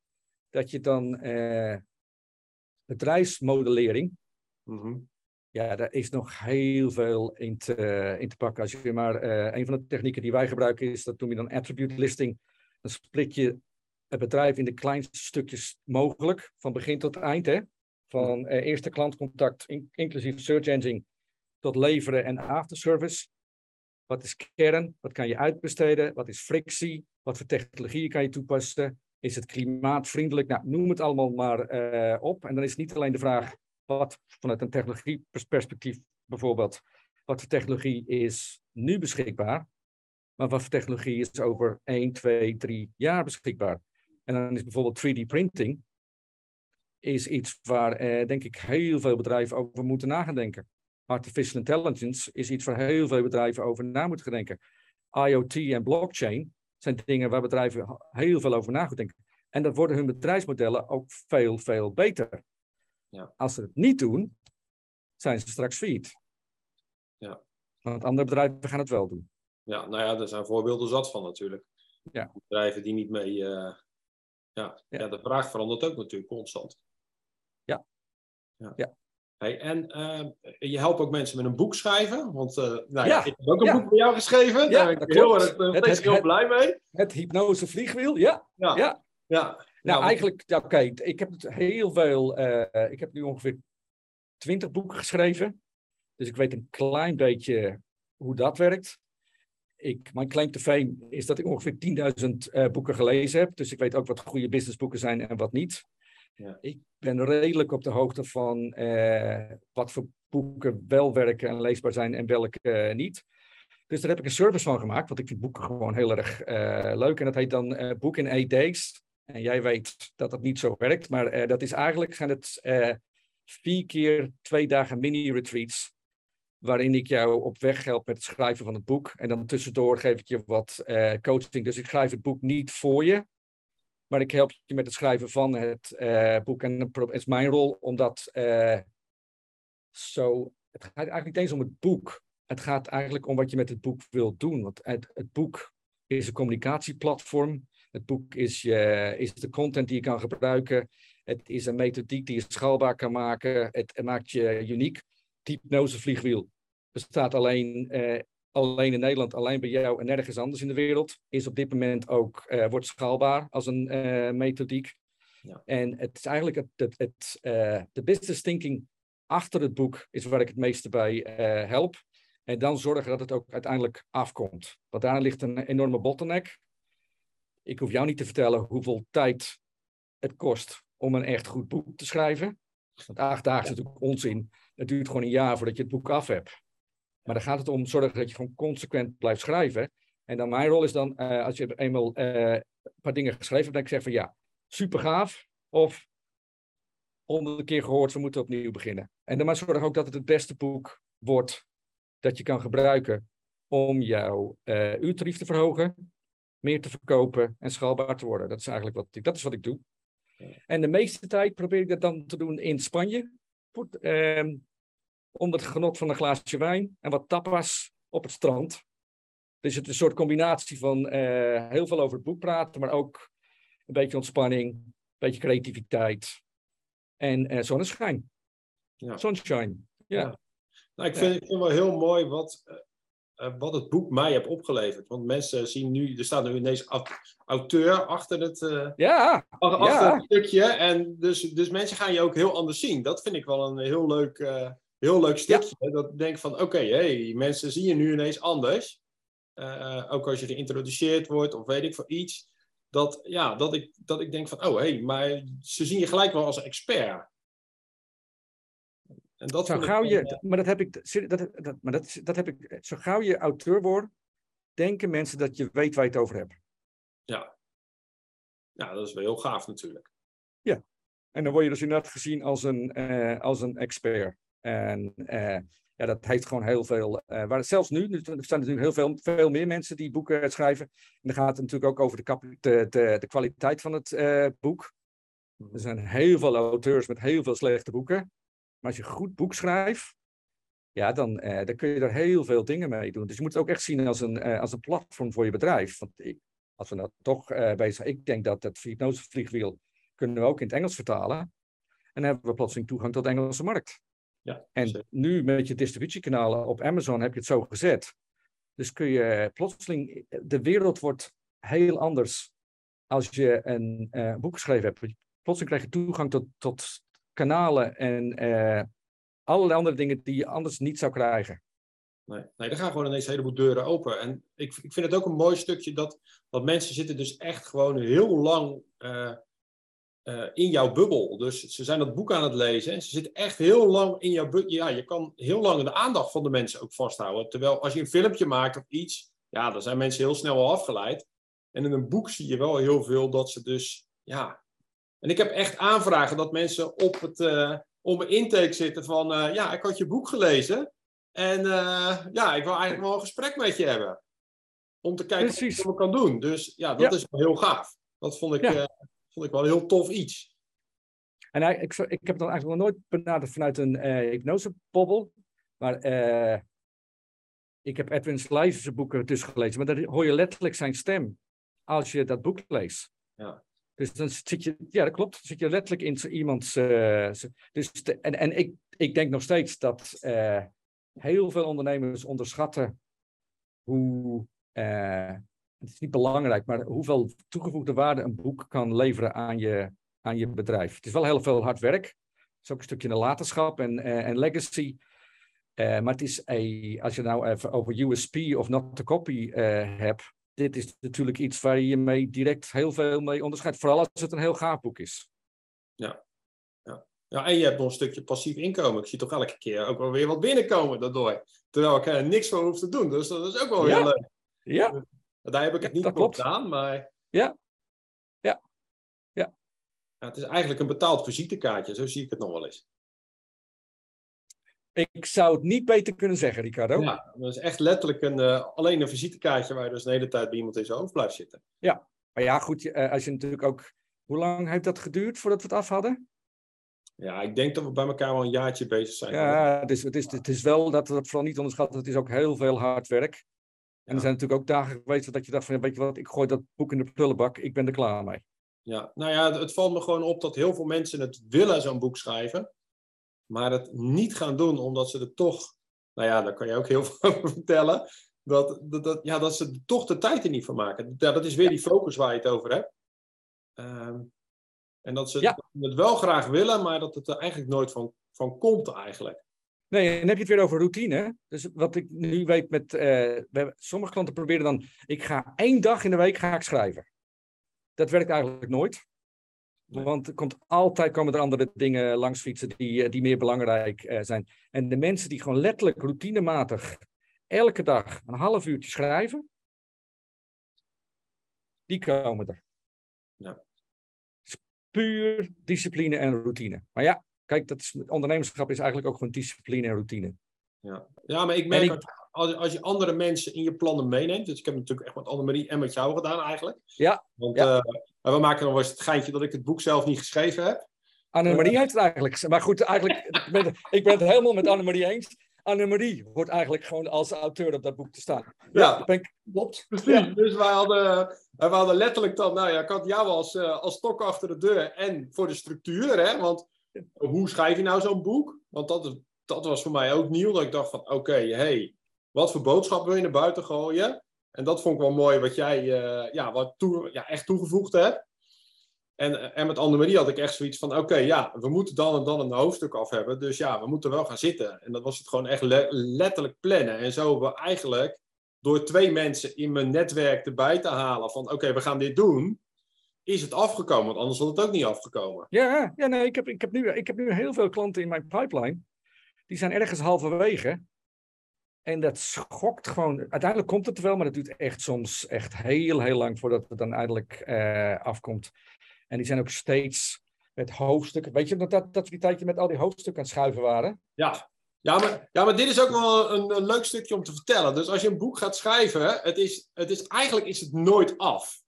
[0.50, 1.76] dat je dan eh,
[2.84, 4.10] bedrijfsmodellering,
[4.62, 5.08] mm
[5.56, 8.62] ja, daar is nog heel veel in te, in te pakken.
[8.62, 11.36] Als je maar, uh, een van de technieken die wij gebruiken is, dat noem je
[11.36, 12.38] dan attribute listing.
[12.80, 13.56] Dan split je
[14.08, 17.46] het bedrijf in de kleinste stukjes mogelijk, van begin tot eind.
[17.46, 17.60] Hè?
[18.08, 21.02] Van uh, eerste klantcontact, inclusief search engine,
[21.60, 23.26] tot leveren en afterservice.
[24.06, 24.96] Wat is kern?
[25.00, 26.14] Wat kan je uitbesteden?
[26.14, 27.06] Wat is frictie?
[27.22, 29.00] Wat voor technologieën kan je toepassen?
[29.20, 30.48] Is het klimaatvriendelijk?
[30.48, 32.44] Nou, noem het allemaal maar uh, op.
[32.44, 36.80] En dan is niet alleen de vraag, wat vanuit een technologieperspectief bijvoorbeeld,
[37.24, 39.66] wat voor technologie is nu beschikbaar?
[40.34, 43.80] Maar wat voor technologie is over 1, 2, 3 jaar beschikbaar?
[44.24, 45.84] En dan is bijvoorbeeld 3D printing
[47.00, 50.68] is iets waar uh, denk ik heel veel bedrijven over moeten nadenken
[51.06, 54.58] artificial intelligence is iets waar heel veel bedrijven over na moeten denken.
[55.10, 59.16] IoT en blockchain zijn dingen waar bedrijven heel veel over na moeten denken.
[59.48, 62.44] En dat worden hun bedrijfsmodellen ook veel, veel beter.
[63.08, 63.34] Ja.
[63.36, 64.36] Als ze het niet doen,
[65.16, 66.20] zijn ze straks failliet.
[67.16, 67.42] Ja.
[67.80, 69.30] Want andere bedrijven gaan het wel doen.
[69.62, 71.64] Ja, nou ja, er zijn voorbeelden zat van natuurlijk.
[72.12, 72.32] Ja.
[72.34, 73.32] Bedrijven die niet mee.
[73.32, 73.74] Uh,
[74.52, 74.82] ja.
[74.88, 74.98] Ja.
[74.98, 76.78] ja, de vraag verandert ook natuurlijk constant.
[77.64, 77.86] Ja.
[78.56, 78.72] ja.
[78.76, 78.96] ja.
[79.38, 82.32] Hey, en uh, je helpt ook mensen met een boek schrijven.
[82.32, 84.70] Want uh, nou, ja, ik heb ook een boek voor jou geschreven.
[84.70, 86.76] Ja, Daar ben ik heel, erg, heel blij mee.
[86.90, 88.46] Het hypnose vliegwiel, ja.
[88.54, 89.02] Ja.
[89.26, 89.64] ja.
[89.82, 93.56] Nou, eigenlijk, oké, ik heb het heel veel, uh, ik heb nu ongeveer
[94.36, 95.60] twintig boeken geschreven.
[96.14, 97.80] Dus ik weet een klein beetje
[98.16, 98.98] hoe dat werkt.
[99.76, 101.76] Ik, mijn claim to fame is dat ik ongeveer
[102.24, 103.56] 10.000 uh, boeken gelezen heb.
[103.56, 105.84] Dus ik weet ook wat goede businessboeken zijn en wat niet.
[106.60, 111.92] Ik ben redelijk op de hoogte van uh, wat voor boeken wel werken en leesbaar
[111.92, 113.24] zijn en welke uh, niet.
[113.86, 116.46] Dus daar heb ik een service van gemaakt, want ik vind boeken gewoon heel erg
[116.46, 117.18] uh, leuk.
[117.18, 119.02] En dat heet dan Book in 8 Days.
[119.24, 122.60] En jij weet dat dat niet zo werkt, maar dat is eigenlijk zijn het
[123.44, 125.94] vier keer twee dagen mini-retreats.
[126.58, 129.12] Waarin ik jou op weg help met het schrijven van het boek.
[129.16, 130.84] En dan tussendoor geef ik je wat
[131.20, 131.64] coaching.
[131.64, 133.26] Dus ik schrijf het boek niet voor je,
[134.06, 135.94] maar ik help je met het schrijven van het
[136.44, 136.62] boek.
[136.62, 138.30] En het is mijn rol om dat
[139.90, 140.52] zo.
[140.70, 143.68] Het gaat eigenlijk niet eens om het boek het gaat eigenlijk om wat je met
[143.68, 144.62] het boek wilt doen.
[144.62, 145.74] Want het, het boek
[146.06, 147.68] is een communicatieplatform.
[147.90, 150.88] Het boek is, je, is de content die je kan gebruiken.
[151.24, 153.68] Het is een methodiek die je schaalbaar kan maken.
[153.70, 155.02] Het, maakt je uniek.
[155.42, 156.48] Hypnose vliegwiel
[156.92, 158.20] bestaat alleen, eh,
[158.56, 161.18] alleen in Nederland, alleen bij jou en nergens anders in de wereld.
[161.28, 164.94] Is op dit moment ook, uh, wordt schaalbaar als een uh, methodiek.
[165.42, 165.62] Ja.
[165.64, 168.86] En het is eigenlijk het, het, het uh, de business thinking
[169.26, 171.16] achter het boek is waar ik het meeste bij
[171.68, 171.96] help.
[172.44, 174.76] En dan zorgen dat het ook uiteindelijk afkomt.
[174.88, 176.58] Want daar ligt een enorme bottleneck.
[177.62, 179.58] Ik hoef jou niet te vertellen hoeveel tijd
[180.18, 182.58] het kost om een echt goed boek te schrijven.
[183.06, 184.50] Want acht dagen is natuurlijk onzin.
[184.74, 186.64] Het duurt gewoon een jaar voordat je het boek af hebt.
[187.26, 189.92] Maar dan gaat het om zorgen dat je gewoon consequent blijft schrijven.
[190.24, 192.64] En dan mijn rol is dan, uh, als je eenmaal een
[193.00, 194.36] paar dingen geschreven hebt, dat ik zeg van ja,
[194.66, 195.46] super gaaf.
[195.68, 196.06] Of
[197.24, 199.10] honderd keer gehoord, we moeten opnieuw beginnen.
[199.24, 201.66] En dan maar zorg ook dat het het beste boek wordt
[202.20, 203.28] dat je kan gebruiken
[203.68, 206.12] om jouw uh, uurtarief te verhogen,
[206.58, 208.48] meer te verkopen en schaalbaar te worden.
[208.48, 209.78] Dat is eigenlijk wat ik, dat is wat ik doe.
[210.66, 213.32] En de meeste tijd probeer ik dat dan te doen in Spanje.
[213.72, 214.54] Voor, uh,
[215.38, 218.84] onder het genot van een glaasje wijn en wat tapas op het strand.
[219.60, 222.90] Dus het is een soort combinatie van uh, heel veel over het boek praten, maar
[222.90, 223.30] ook
[223.86, 226.42] een beetje ontspanning, een beetje creativiteit
[227.16, 228.30] en uh, zonneschijn.
[228.96, 229.16] Ja.
[229.16, 229.76] Sunshine.
[230.06, 230.20] Ja.
[230.20, 230.38] ja.
[230.94, 232.62] Nou, ik, vind, ik vind wel heel mooi wat,
[233.36, 235.08] uh, wat het boek mij heeft opgeleverd.
[235.08, 236.86] Want mensen zien nu, er staat nu ineens
[237.44, 240.14] auteur achter het, uh, ja, achter ja.
[240.14, 240.64] het stukje.
[240.64, 243.02] En dus, dus mensen gaan je ook heel anders zien.
[243.02, 244.70] Dat vind ik wel een heel leuk, uh,
[245.06, 245.76] heel leuk stukje.
[245.78, 245.90] Ja.
[245.90, 249.02] Dat ik denk van, oké, okay, hey, mensen zien je nu ineens anders.
[250.08, 252.54] ook als je geïntroduceerd wordt of weet ik voor iets.
[252.88, 256.06] Dat, ja, dat, ik, dat ik denk van, oh hé, hey, maar ze zien je
[256.06, 257.28] gelijk wel als expert.
[259.36, 260.92] En dat zo gauw je, maar dat heb ik,
[261.28, 264.08] dat, dat, maar dat, dat heb ik, zo gauw je auteur wordt,
[264.74, 266.54] denken mensen dat je weet waar je het over hebt.
[267.24, 267.56] Ja.
[268.72, 270.10] Ja, dat is wel heel gaaf natuurlijk.
[270.60, 270.82] Ja.
[271.30, 274.36] En dan word je dus inderdaad gezien als een, uh, als een expert.
[274.66, 275.58] En uh,
[275.94, 277.22] ja, dat heeft gewoon heel veel.
[277.26, 280.90] Uh, waar zelfs nu, er staan natuurlijk heel veel, veel meer mensen die boeken schrijven.
[280.94, 284.16] En dan gaat het natuurlijk ook over de, de, de, kwaliteit van het
[284.60, 284.94] boek.
[285.72, 288.16] Er zijn heel veel auteurs met heel veel slechte boeken.
[288.78, 290.14] Maar als je een goed boek schrijft,
[290.92, 293.26] ja, dan, eh, dan kun je er heel veel dingen mee doen.
[293.26, 295.98] Dus je moet het ook echt zien als een, als een platform voor je bedrijf.
[295.98, 296.38] Want ik,
[296.74, 299.78] als we nou toch uh, bezig zijn, ik denk dat het hypnosevliegwiel
[300.14, 301.38] kunnen we ook in het Engels vertalen.
[301.38, 304.00] En dan hebben we plotseling toegang tot de Engelse markt.
[304.46, 305.06] Ja, en zeker.
[305.10, 308.14] nu met je distributiekanalen op Amazon heb je het zo gezet.
[308.74, 312.52] Dus kun je plotseling, de wereld wordt heel anders
[313.06, 315.14] als je een uh, boek geschreven hebt.
[315.42, 316.84] Plotseling krijg je toegang tot, tot
[317.32, 318.82] kanalen en uh,
[319.42, 321.62] allerlei andere dingen die je anders niet zou krijgen.
[322.24, 324.20] Nee, nee, er gaan gewoon ineens een heleboel deuren open.
[324.20, 327.66] En ik, ik vind het ook een mooi stukje dat, dat mensen zitten dus echt
[327.66, 329.32] gewoon heel lang uh,
[330.28, 331.36] uh, in jouw bubbel.
[331.36, 334.30] Dus ze zijn dat boek aan het lezen en ze zitten echt heel lang in
[334.30, 334.72] jouw bubbel.
[334.72, 337.48] Ja, je kan heel lang de aandacht van de mensen ook vasthouden.
[337.48, 340.72] Terwijl als je een filmpje maakt of iets, ja, dan zijn mensen heel snel al
[340.72, 341.26] afgeleid.
[341.70, 344.62] En in een boek zie je wel heel veel dat ze dus, ja,
[345.18, 349.32] en ik heb echt aanvragen dat mensen op het, uh, op een intake zitten van,
[349.32, 350.92] uh, ja, ik had je boek gelezen.
[351.32, 351.66] En
[352.32, 354.22] ja, ik wil eigenlijk wel een gesprek met je hebben.
[355.00, 355.82] Om te kijken Precies.
[355.82, 356.40] wat ik kan doen.
[356.40, 357.16] Dus ja, dat ja.
[357.16, 357.96] is wel heel gaaf.
[358.18, 358.88] Dat vond ik, ja.
[359.36, 360.56] Vond ik wel een heel tof iets.
[361.50, 365.32] En ik, ik heb dan eigenlijk nog nooit benaderd vanuit een hypnosepobbel.
[365.76, 365.94] Maar
[367.82, 369.84] ik heb Edwin Slijzer's boeken dus gelezen.
[369.84, 371.38] Maar dan hoor je letterlijk zijn stem
[371.84, 373.10] als je dat boek leest.
[373.34, 373.64] Ja.
[373.94, 375.32] Dus dan zit je, ja, dat klopt.
[375.32, 376.76] Dan zit je letterlijk in iemands.
[376.76, 377.30] Uh,
[377.72, 380.64] dus en en ik, ik denk nog steeds dat uh,
[381.12, 383.00] heel veel ondernemers onderschatten
[383.82, 385.36] hoe, uh,
[385.86, 390.36] het is niet belangrijk, maar hoeveel toegevoegde waarde een boek kan leveren aan je, aan
[390.36, 390.94] je bedrijf.
[390.96, 392.04] Het is wel heel veel hard werk.
[392.34, 394.96] Het is ook een stukje nalatenschap en, uh, en legacy.
[395.74, 399.32] Uh, maar het is, a, als je nou even over USP of not to copy
[399.32, 399.54] uh,
[399.98, 403.78] hebt, dit is natuurlijk iets waar je mee direct heel veel mee onderscheidt.
[403.78, 405.30] Vooral als het een heel gaaf boek is.
[405.94, 406.24] Ja.
[406.82, 407.06] ja.
[407.28, 409.02] Ja, en je hebt nog een stukje passief inkomen.
[409.02, 411.44] Ik zie toch elke keer ook wel weer wat binnenkomen daardoor.
[411.70, 413.10] Terwijl ik er niks voor hoef te doen.
[413.10, 413.96] Dus dat is ook wel ja.
[413.96, 414.28] heel leuk.
[414.62, 415.04] Ja.
[415.50, 416.36] Daar heb ik het niet klopt.
[416.36, 417.56] gedaan, maar Ja.
[418.40, 418.62] Ja.
[419.32, 419.54] Ja.
[420.18, 421.94] ja, het is eigenlijk een betaald visitekaartje.
[421.94, 422.86] Zo zie ik het nog wel eens.
[424.92, 427.00] Ik zou het niet beter kunnen zeggen, Ricardo.
[427.00, 430.28] Ja, dat is echt letterlijk een, eh, alleen een visitekaartje waar je dus de hele
[430.28, 431.62] tijd bij iemand in zijn hoofd blijft zitten.
[432.32, 433.94] Maar ja, goed, eh, als je natuurlijk ook...
[434.24, 436.28] Hoe lang heeft dat geduurd voordat we het af hadden?
[437.14, 439.34] Ja, ik denk dat we bij elkaar wel een jaartje bezig zijn.
[439.34, 441.98] Ja, het is, het is, het is wel dat we dat vooral niet onderschatten.
[441.98, 443.44] Het is ook heel veel hard werk.
[444.06, 446.28] En er zijn natuurlijk ook dagen geweest dat je dacht van, weet je wat, ik
[446.28, 448.42] gooi dat boek in de prullenbak, ik ben er klaar mee.
[448.82, 451.82] Ja, nou ja, het- het valt me gewoon op dat heel veel mensen het willen,
[451.82, 452.70] zo'n boek schrijven.
[453.46, 455.74] Maar het niet gaan doen, omdat ze er toch...
[456.14, 458.08] Nou ja, daar kan je ook heel veel over vertellen.
[458.42, 461.14] Dat, dat, dat, ja, dat ze er toch de tijd er niet van maken.
[461.18, 462.92] Ja, dat is weer die focus waar je het over hebt.
[463.74, 464.22] Ehm,
[465.00, 465.58] en dat ze Ja.
[465.78, 469.44] het wel graag willen, maar dat het er eigenlijk nooit van, van komt eigenlijk.
[469.88, 471.36] Nee, en dan heb je het weer over routine.
[471.48, 472.94] Dus wat ik nu weet met...
[472.94, 476.54] eh, we hebben, sommige klanten proberen dan, ik ga één dag in de week ga
[476.54, 477.10] ik schrijven.
[477.94, 479.06] Dat werkt eigenlijk nooit.
[479.84, 484.02] Want er komt altijd komen er andere dingen langs fietsen die, eh, die meer belangrijk
[484.02, 484.46] eh, zijn.
[484.70, 486.98] En de mensen die gewoon letterlijk routinematig
[487.46, 489.48] elke dag een half uurtje schrijven,
[491.84, 492.62] die komen er.
[493.36, 493.62] Ja.
[494.90, 496.82] Puur discipline en routine.
[496.92, 500.32] Maar ja, kijk, dat is, ondernemerschap is eigenlijk ook gewoon discipline en routine.
[500.80, 504.46] Ja, ja maar ik merk ik- als, als, je andere mensen in je plannen meeneemt.
[504.46, 506.78] Dus ik heb natuurlijk echt met Annemarie en met jou gedaan eigenlijk.
[506.84, 507.76] Ja, Want ja.
[508.22, 510.64] eh, we maken nog wel eens het geintje dat ik het boek zelf niet geschreven
[510.64, 510.88] heb.
[511.30, 512.48] Annemarie heeft het eigenlijk.
[512.48, 515.36] Maar goed, eigenlijk, ik ben, het- ik ben het helemaal met Annemarie eens.
[515.62, 518.54] Annemarie hoort eigenlijk gewoon als auteur op dat boek te staan.
[518.72, 519.06] Ja.
[519.52, 519.86] klopt.
[519.88, 520.06] Precies.
[520.06, 520.20] Ja.
[520.20, 523.94] Dus wij hadden, we hadden letterlijk dan, nou ja, ik had jou als, eh, als
[523.94, 526.38] stok achter de deur en voor de structuur, hè?
[526.40, 526.66] Want
[527.12, 528.58] hoe schrijf je nou zo'n boek?
[528.68, 531.94] Want dat, dat was voor mij ook nieuw, dat ik dacht van, oké, hey,
[532.30, 534.24] wat voor boodschap wil je naar buiten gooien?
[534.50, 537.92] En dat vond ik wel mooi wat jij eh, ja, wat toe, ja, echt toegevoegd
[537.92, 538.26] hebt.
[539.14, 542.24] En, en met Annemarie had ik echt zoiets van, oké, ja, we moeten dan en
[542.24, 543.40] dan een hoofdstuk af hebben.
[543.40, 544.82] Dus ja, we moeten wel gaan zitten.
[544.82, 546.98] En dat was het gewoon echt le- letterlijk plannen.
[546.98, 548.18] En zo we eigenlijk
[548.60, 552.60] door twee mensen in mijn netwerk erbij te halen van oké, we gaan dit doen,
[553.26, 554.06] is het afgekomen.
[554.06, 555.46] Want anders had het ook niet afgekomen.
[555.50, 558.08] Ja, ja nee, ik, heb, ik, heb nu, ik heb nu heel veel klanten in
[558.08, 558.78] mijn pipeline.
[559.46, 560.80] Die zijn ergens halverwege.
[561.82, 563.18] En dat schokt gewoon.
[563.18, 566.78] Uiteindelijk komt het wel, maar dat duurt echt soms echt heel, heel lang voordat het
[566.78, 568.50] dan eindelijk eh, afkomt.
[569.08, 570.20] En die zijn ook steeds
[570.54, 571.32] met hoofdstukken.
[571.32, 573.62] Weet je dat, dat, dat we die tijdje met al die hoofdstukken aan het schuiven
[573.62, 574.00] waren?
[574.14, 574.50] Ja.
[574.80, 577.74] Ja maar, ja, maar dit is ook wel een, een leuk stukje om te vertellen.
[577.74, 581.18] Dus als je een boek gaat schrijven, het is, het is, eigenlijk is het nooit
[581.18, 581.64] af.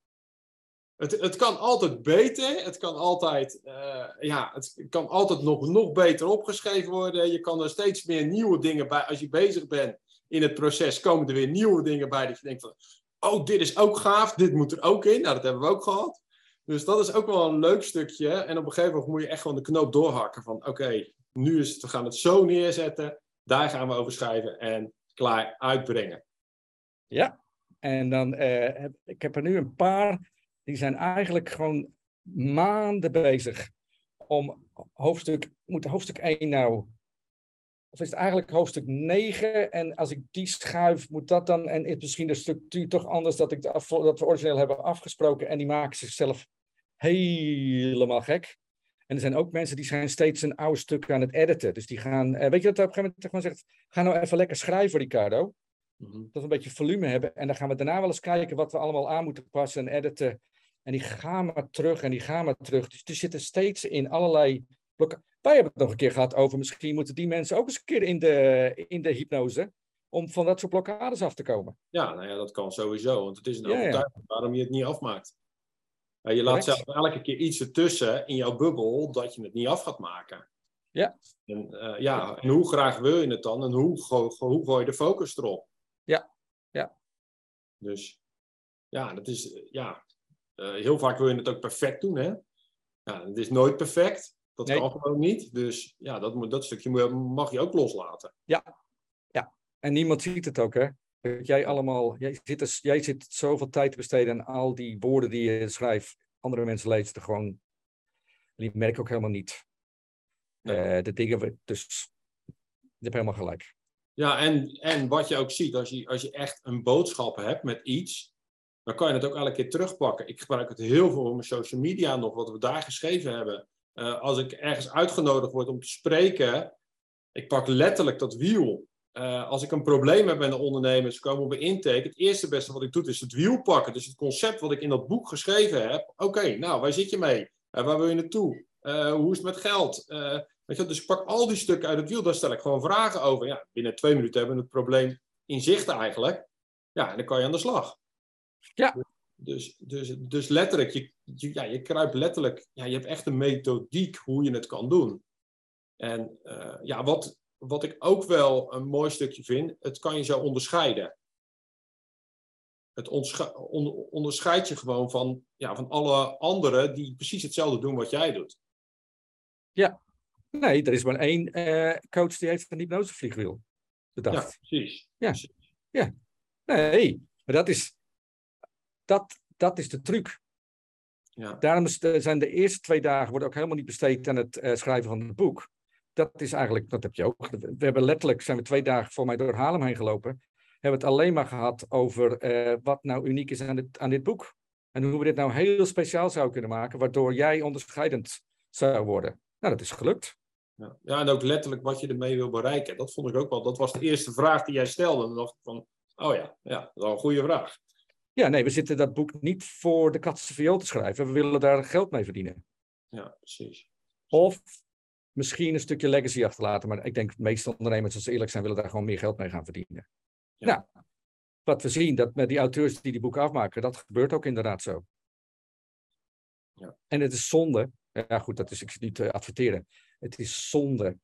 [0.98, 5.92] Het, het kan altijd beter, het kan altijd, eh, ja, het kan altijd nog, nog
[5.92, 7.32] beter opgeschreven worden.
[7.32, 9.96] Je kan er steeds meer nieuwe dingen bij, als je bezig bent
[10.28, 12.74] in het proces, komen er weer nieuwe dingen bij dat je denkt van,
[13.18, 15.20] oh, dit is ook gaaf, dit moet er ook in.
[15.20, 16.22] Nou, dat hebben we ook gehad.
[16.64, 18.28] Dus dat is ook wel een leuk stukje.
[18.28, 21.60] En op een gegeven moment moet je echt gewoon de knoop doorhakken van, oké, nu
[21.60, 26.24] is het, we gaan het zo neerzetten, daar gaan we over schrijven en klaar uitbrengen.
[27.06, 27.40] Ja.
[27.78, 30.30] En dan, eh, ik heb er nu een paar,
[30.68, 31.88] die zijn eigenlijk gewoon
[32.32, 33.70] maanden bezig
[34.16, 36.84] om hoofdstuk, moet hoofdstuk 1 nou,
[37.90, 39.70] of is het eigenlijk hoofdstuk 9?
[39.72, 43.36] En als ik die schuif, moet dat dan, en is misschien de structuur toch anders
[43.36, 46.46] dat, ik dat we origineel hebben afgesproken en die maken zichzelf
[46.96, 48.56] helemaal gek.
[49.06, 51.74] En er zijn ook mensen die zijn steeds een oude stuk aan het editen.
[51.74, 54.18] Dus die gaan, eh, weet je dat op een gegeven moment gewoon zegt, ga nou
[54.18, 55.52] even lekker schrijven Ricardo
[55.98, 57.34] dat we een beetje volume hebben.
[57.34, 59.94] En dan gaan we daarna wel eens kijken wat we allemaal aan moeten passen en
[59.94, 60.40] editen.
[60.88, 62.88] En die gaan maar terug en die gaan maar terug.
[62.88, 65.24] Dus er zitten steeds in allerlei blokken.
[65.40, 67.84] Wij hebben het nog een keer gehad over misschien moeten die mensen ook eens een
[67.84, 69.72] keer in de, in de hypnose.
[70.08, 71.78] Om van dat soort blokkades af te komen.
[71.88, 73.78] Ja, nou ja, dat kan sowieso, want het is een Ja, ja.
[73.78, 75.34] overtuiging waarom je het niet afmaakt.
[76.20, 79.82] Je laat zelf elke keer iets ertussen in jouw bubbel dat je het niet af
[79.82, 80.48] gaat maken.
[80.90, 81.18] Ja.
[81.44, 84.80] En, eh, ja, en hoe graag wil je het dan en hoe, go- hoe gooi
[84.80, 85.66] je de focus erop?
[86.04, 86.34] Ja,
[86.70, 86.96] ja.
[87.78, 88.20] Dus
[88.88, 90.06] ja, dat is, ja,
[90.58, 92.32] eh, heel vaak wil je het ook perfect doen, hè?
[93.02, 94.36] Ja, het is nooit perfect.
[94.54, 94.78] Dat Nee.
[94.78, 95.54] kan gewoon niet.
[95.54, 98.34] Dus ja, dat, moet, dat stukje mag je ook loslaten.
[99.80, 100.88] En niemand ziet het ook, hè?
[101.20, 104.96] Dat jij allemaal, jij zit, er, jij zit zoveel tijd te besteden aan al die
[104.98, 106.16] woorden die je schrijft.
[106.40, 107.60] Andere mensen lezen er gewoon.
[108.54, 109.66] Die merken ook helemaal niet.
[110.62, 112.10] Uh, de dingen, dus
[112.46, 112.54] je
[112.98, 113.74] hebt helemaal gelijk.
[114.14, 117.62] Ja, en, en wat je ook ziet, als je, als je echt een boodschap hebt
[117.62, 118.36] met iets,
[118.88, 120.28] dan kan je het ook elke keer terugpakken.
[120.28, 123.68] Ik gebruik het heel veel op mijn social media nog, wat we daar geschreven hebben.
[123.94, 126.76] Uh, als ik ergens uitgenodigd word om te spreken,
[127.32, 128.86] ik pak letterlijk dat wiel.
[129.12, 132.02] Uh, als ik een probleem heb met een ondernemer, ze komen op een intake.
[132.02, 133.92] Het eerste beste wat ik doe is het wiel pakken.
[133.92, 136.12] Dus het concept wat ik in dat boek geschreven heb.
[136.16, 137.40] Oké, nou, waar zit je mee?
[137.40, 138.66] Uh, waar wil je naartoe?
[139.12, 140.04] hoe is het met geld?
[140.64, 142.80] weet je, dus ik pak al die stukken uit het wiel, daar stel ik gewoon
[142.80, 143.46] vragen over.
[143.46, 146.46] Ja, binnen twee minuten hebben we het probleem in zicht eigenlijk.
[146.92, 147.98] Ja, en dan kan je aan de slag.
[148.74, 149.04] Ja.
[149.34, 153.36] Dus, dus, dus letterlijk, je, je, ja, je kruipt letterlijk, ja, je hebt echt een
[153.36, 155.22] methodiek hoe je het kan doen.
[155.96, 160.22] En uh, ja, wat, wat ik ook wel een mooi stukje vind, het kan je
[160.22, 161.16] zo onderscheiden.
[162.92, 163.24] Het on
[164.10, 168.58] onderscheidt je gewoon van, ja, van alle anderen die precies hetzelfde doen wat jij doet.
[169.72, 170.00] Ja,
[170.50, 173.60] nee, er is maar één uh, coach die heeft een hypnosevliegwiel
[174.12, 174.52] bedacht.
[174.52, 175.08] Ja, precies.
[175.16, 175.72] Ja, precies.
[175.90, 176.14] ja.
[176.64, 177.94] nee, maar dat is,
[179.08, 180.40] dat, dat is de truc.
[181.22, 181.52] Ja.
[181.52, 185.08] Daarom zijn de eerste twee dagen worden ook helemaal niet besteed aan het uh, schrijven
[185.10, 185.68] van het boek.
[186.12, 187.48] Dat is eigenlijk, dat heb je ook.
[187.50, 190.42] We hebben letterlijk, zijn we twee dagen voor mij door Haarlem heen gelopen.
[190.80, 194.22] Hebben het alleen maar gehad over uh, wat nou uniek is aan dit, aan dit
[194.22, 194.54] boek.
[194.90, 198.40] En hoe we dit nou heel speciaal zouden kunnen maken, waardoor jij onderscheidend
[198.70, 199.40] zou worden.
[199.58, 200.36] Nou, dat is gelukt.
[200.74, 200.98] Ja.
[201.02, 202.96] ja, en ook letterlijk wat je ermee wil bereiken.
[202.96, 203.62] Dat vond ik ook wel.
[203.62, 205.22] Dat was de eerste vraag die jij stelde.
[205.22, 205.86] En dan dacht ik van,
[206.16, 207.78] oh ja, ja dat is wel een goede vraag.
[208.38, 211.26] Ja, nee, we zitten dat boek niet voor de katse viool te schrijven.
[211.26, 212.64] We willen daar geld mee verdienen.
[213.08, 213.90] Ja, precies.
[214.26, 214.60] Of
[215.32, 216.88] misschien een stukje legacy achterlaten.
[216.88, 219.38] Maar ik denk de meeste ondernemers, als ze eerlijk zijn, willen daar gewoon meer geld
[219.38, 220.08] mee gaan verdienen.
[220.56, 220.66] Ja.
[220.66, 221.04] Nou,
[221.62, 224.82] wat we zien, dat met die auteurs die die boeken afmaken, dat gebeurt ook inderdaad
[224.82, 225.04] zo.
[226.72, 226.96] Ja.
[227.06, 227.90] En het is zonde.
[228.12, 229.88] Ja, goed, dat is ik niet te adverteren.
[230.18, 231.18] Het is zonde.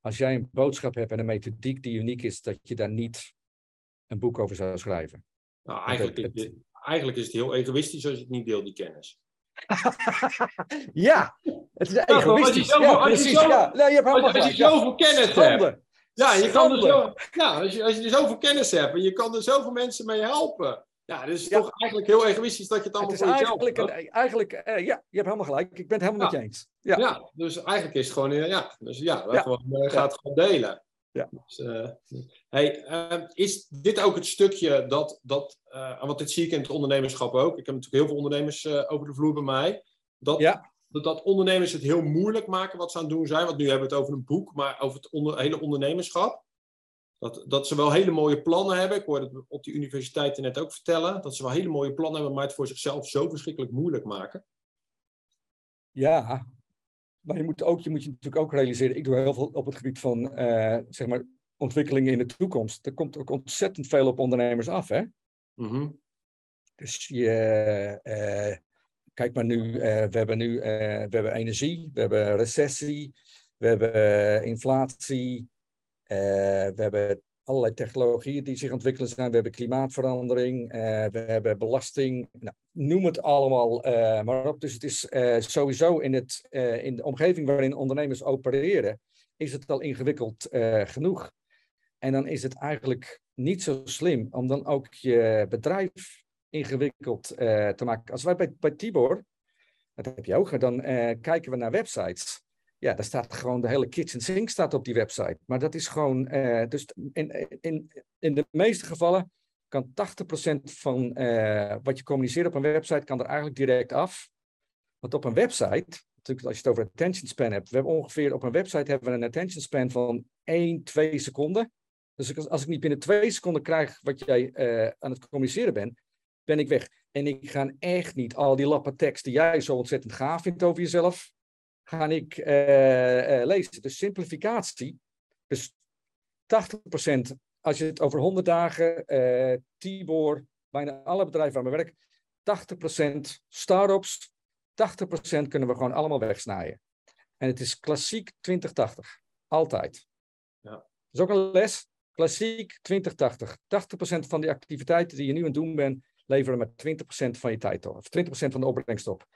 [0.00, 3.34] Als jij een boodschap hebt en een methodiek die uniek is, dat je daar niet
[4.06, 5.24] een boek over zou schrijven.
[5.64, 6.52] Nou, eigenlijk, het, het,
[6.84, 9.18] eigenlijk is het heel egoïstisch als je het niet deelt, die kennis.
[11.08, 11.38] ja,
[11.74, 12.68] het is egoïstisch.
[12.68, 13.38] Ja, ja, precies.
[13.38, 13.72] Zo, ja.
[13.74, 15.64] Nee, je hebt als, als je zoveel kennis Schande.
[15.64, 15.82] hebt.
[16.12, 19.12] Ja, je kan er zo, ja als, je, als je zoveel kennis hebt en je
[19.12, 20.84] kan er zoveel mensen mee helpen.
[21.04, 23.76] Ja, dus is toch eigenlijk heel egoïstisch dat je het allemaal het is voor eigenlijk,
[23.76, 25.78] jezelf een, eigenlijk uh, ja, je hebt helemaal gelijk.
[25.78, 26.68] Ik ben het helemaal met je eens.
[26.80, 26.96] Ja.
[26.96, 29.42] ja, dus eigenlijk is het gewoon, uh, ja, dus ja, ja.
[29.42, 30.83] Gewoon, uh, gaat het gewoon delen.
[31.14, 31.28] Ja.
[31.30, 31.56] Dus,
[32.48, 35.58] hey, ehm, is dit ook het stukje dat, dat
[36.00, 37.58] want dit zie ik in het ondernemerschap ook.
[37.58, 39.84] Ik heb natuurlijk heel veel ondernemers over de vloer bij mij.
[40.18, 40.72] Dat, ja.
[40.86, 43.46] dat, dat ondernemers het heel moeilijk maken wat ze aan het doen zijn.
[43.46, 46.44] Want nu hebben we het over een boek, maar over het onder, hele ondernemerschap.
[47.18, 48.98] Dat, dat ze wel hele mooie plannen hebben.
[48.98, 51.22] Ik hoorde het op die universiteiten net ook vertellen.
[51.22, 54.44] Dat ze wel hele mooie plannen hebben, maar het voor zichzelf zo verschrikkelijk moeilijk maken.
[55.90, 56.46] Ja,
[57.24, 58.96] maar je moet, ook, je moet je natuurlijk ook realiseren.
[58.96, 61.24] Ik doe heel veel op het gebied van uh, zeg maar
[61.56, 62.86] ontwikkelingen in de toekomst.
[62.86, 64.88] Er komt ook ontzettend veel op ondernemers af.
[64.88, 65.02] Hè?
[65.54, 66.00] Mm -hmm.
[66.74, 68.56] Dus je, uh,
[69.14, 70.66] kijk maar nu, uh, we hebben nu we
[71.10, 73.12] hebben energie, we hebben recessie,
[73.56, 75.48] we hebben inflatie.
[76.06, 79.28] We hebben allerlei technologieën die zich ontwikkelen zijn.
[79.28, 82.28] We hebben klimaatverandering, uh, we hebben belasting.
[82.32, 84.60] Nou, noem het allemaal uh, maar op.
[84.60, 85.06] Dus het is
[85.38, 86.46] sowieso in, het,
[86.82, 89.00] in de omgeving waarin ondernemers opereren,
[89.36, 90.48] is het al ingewikkeld
[90.84, 91.30] genoeg.
[91.98, 97.26] En dan is het eigenlijk niet zo slim om dan ook je bedrijf ingewikkeld
[97.76, 98.12] te maken.
[98.12, 99.24] Als wij bij, bij Tibor,
[99.94, 100.80] dat heb je ook, dan
[101.20, 102.43] kijken we naar websites
[102.84, 105.38] ja, daar staat gewoon de hele kitchen sink staat op die website.
[105.46, 109.32] Maar dat is gewoon, uh, dus in, in, in de meeste gevallen
[109.68, 109.92] kan
[110.54, 114.28] 80% van uh, wat je communiceert op een website kan er eigenlijk direct af.
[114.98, 118.34] Want op een website, natuurlijk als je het over attention span hebt, we hebben ongeveer
[118.34, 121.72] op een website hebben we een attention span van 1, 2 seconden.
[122.14, 126.00] Dus als ik niet binnen 2 seconden krijg wat jij uh, aan het communiceren bent,
[126.44, 126.88] ben ik weg.
[127.10, 130.62] En ik ga echt niet al die lappen tekst die jij zo ontzettend gaaf vindt
[130.62, 131.32] over jezelf,
[131.84, 133.82] ga ik uh, uh, lezen.
[133.82, 135.00] Dus simplificatie.
[135.46, 135.76] Dus 80%,
[137.60, 141.96] als je het over 100 dagen, uh, Tibor, bijna alle bedrijven waar we werken,
[142.44, 144.32] 80% start-ups,
[144.72, 146.80] 80% kunnen we gewoon allemaal wegsnijden.
[147.36, 149.20] En het is klassiek 2080.
[149.46, 150.06] Altijd.
[150.60, 150.70] Ja.
[150.70, 151.86] Dat is ook een les.
[152.12, 153.56] Klassiek 2080.
[153.56, 153.58] 80%
[154.18, 157.58] van die activiteiten die je nu aan het doen bent, leveren met 20% van je
[157.58, 157.96] tijd op.
[157.96, 159.26] Of 20% van de opbrengst op.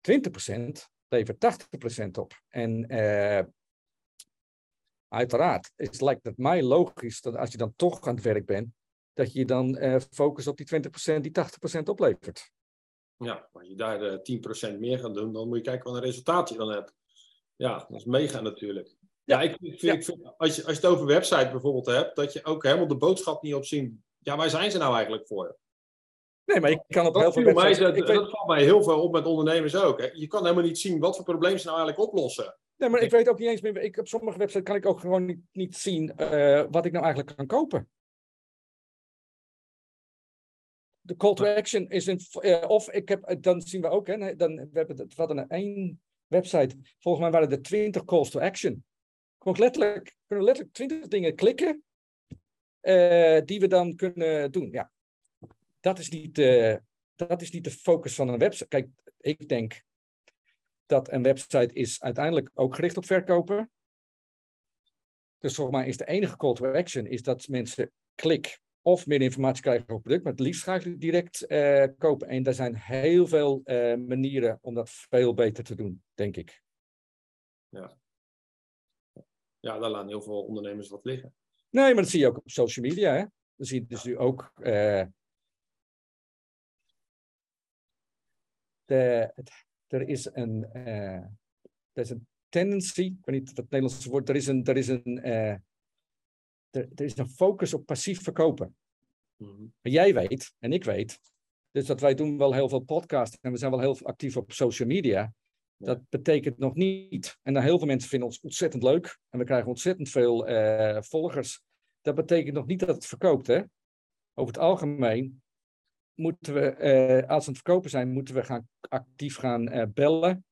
[0.00, 1.66] 20% levert
[2.04, 2.42] 80% op.
[2.48, 3.40] En uh,
[5.08, 8.68] uiteraard is, lijkt het mij logisch dat als je dan toch aan het werk bent,
[9.12, 10.66] dat je dan uh, focust op die
[11.16, 11.32] 20% die
[11.78, 12.52] 80% oplevert.
[13.16, 16.06] Ja, als je daar uh, 10% meer gaat doen, dan moet je kijken wat een
[16.06, 16.94] resultaat je dan hebt.
[17.56, 18.96] Ja, dat is mega natuurlijk.
[19.24, 19.92] Ja, ik, vind, ja.
[19.92, 22.86] ik vind, als, je, als je het over website bijvoorbeeld hebt, dat je ook helemaal
[22.86, 24.04] de boodschap niet op zien.
[24.18, 25.56] Ja, waar zijn ze nou eigenlijk voor?
[26.44, 27.78] Nee, maar ik kan op dat heel veel websites...
[27.78, 30.00] Mij, dat, dat valt mij heel veel op met ondernemers ook.
[30.00, 30.08] Hè.
[30.12, 32.56] Je kan helemaal niet zien wat voor probleem ze nou eigenlijk oplossen.
[32.76, 33.76] Nee, maar ik weet ook niet eens meer.
[33.76, 37.04] Ik, op sommige websites kan ik ook gewoon niet, niet zien uh, wat ik nou
[37.04, 37.88] eigenlijk kan kopen.
[41.00, 42.20] De call to action is een.
[42.40, 45.48] Uh, of ik heb, dan zien we ook, hè, dan, we hebben het, we hadden
[45.48, 46.76] één website.
[46.98, 48.84] Volgens mij waren er 20 calls to action.
[49.38, 51.82] Gewoon letterlijk, kunnen letterlijk 20 dingen klikken.
[52.82, 54.68] Uh, die we dan kunnen doen.
[54.70, 54.92] Ja,
[55.84, 56.76] dat is niet, uh,
[57.14, 58.68] dat is niet de focus van een website.
[58.68, 58.88] Kijk,
[59.20, 59.82] ik denk
[60.86, 63.70] dat een website is uiteindelijk ook gericht op verkopen.
[65.38, 69.20] Dus volgens mij is de enige call to action is dat mensen klik of meer
[69.20, 72.28] informatie krijgen over het product, maar het liefst ga ik direct uh, kopen.
[72.28, 76.62] En er zijn heel veel uh, manieren om dat veel beter te doen, denk ik.
[77.68, 77.98] Ja.
[79.60, 81.34] ja, daar laten heel veel ondernemers wat liggen.
[81.70, 83.12] Nee, maar dat zie je ook op social media.
[83.12, 83.24] Hè?
[83.56, 84.52] Dan zie je dus nu ook.
[84.56, 85.04] Uh,
[88.94, 89.50] de, het,
[89.86, 91.14] er is een, uh,
[91.92, 94.76] er is een tendency, ik weet niet wat het Nederlandse woord, er is een, er
[94.76, 95.50] is een, uh,
[96.70, 98.76] er, er, is een focus op passief verkopen.
[99.36, 99.72] Mm -hmm.
[99.80, 101.20] Jij weet, en ik weet,
[101.70, 104.52] dus dat wij doen wel heel veel podcasts en we zijn wel heel actief op
[104.52, 105.32] social media.
[105.76, 109.44] Dat betekent nog niet, en dan heel veel mensen vinden ons ontzettend leuk en we
[109.44, 110.46] krijgen ontzettend veel
[111.02, 111.62] volgers.
[112.00, 113.46] Dat betekent nog niet dat het verkoopt.
[113.46, 113.62] Hè?
[114.34, 115.42] Over het algemeen
[116.14, 116.76] moeten we,
[117.22, 120.44] uh, als we het verkopen zijn, moeten we gaan actief gaan uh, bellen.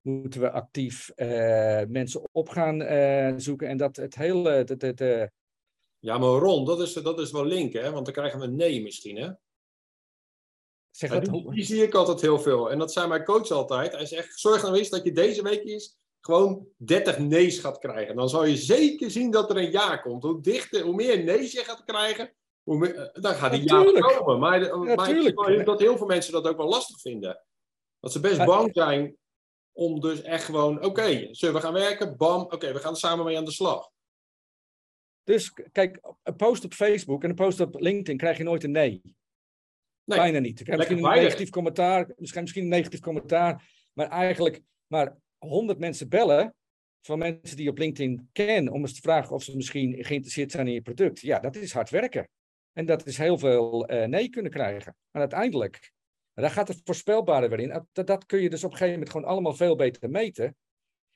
[0.00, 3.68] Moeten we actief uh, mensen op gaan zoeken.
[3.68, 4.64] En dat het hele.
[4.64, 5.30] Dat, dat,
[5.98, 7.90] ja, maar Ron, dat is, dat is wel link, hè?
[7.90, 9.30] Want dan krijgen we een nee misschien, hè?
[10.90, 12.70] Zeg dat, die, die, zie ik altijd heel veel.
[12.70, 13.92] En dat zei mijn coach altijd.
[13.92, 18.16] Hij zegt: zorg nou eens dat je deze week is gewoon 30 nee's gaat krijgen.
[18.16, 20.22] Dan zal je zeker zien dat er een ja komt.
[20.22, 22.32] Hoe dichter, hoe meer nee's je gaat krijgen,
[22.64, 24.38] dan gaat die ja komen.
[24.38, 27.44] Maar, ja, maar ik zie dat heel veel mensen dat ook wel lastig vinden.
[28.00, 29.16] Dat ze best bang zijn
[29.72, 32.16] om dus echt gewoon, oké, okay, zullen we gaan werken?
[32.16, 33.90] Bam, oké, okay, we gaan er samen mee aan de slag.
[35.22, 38.70] Dus kijk, een post op Facebook en een post op LinkedIn krijg je nooit een
[38.70, 39.00] nee.
[40.04, 40.58] nee Bijna niet.
[40.58, 45.78] Ik krijg misschien een negatief commentaar, misschien, misschien een negatief commentaar, maar eigenlijk maar 100
[45.78, 46.54] mensen bellen
[47.00, 50.50] van mensen die je op LinkedIn ken om eens te vragen of ze misschien geïnteresseerd
[50.50, 51.20] zijn in je product.
[51.20, 52.28] Ja, dat is hard werken.
[52.72, 54.96] En dat is heel veel uh, nee kunnen krijgen.
[55.10, 55.92] Maar uiteindelijk,
[56.34, 57.86] daar gaat het voorspelbare weer in.
[57.92, 60.56] Dat, dat kun je dus op een gegeven moment gewoon allemaal veel beter meten.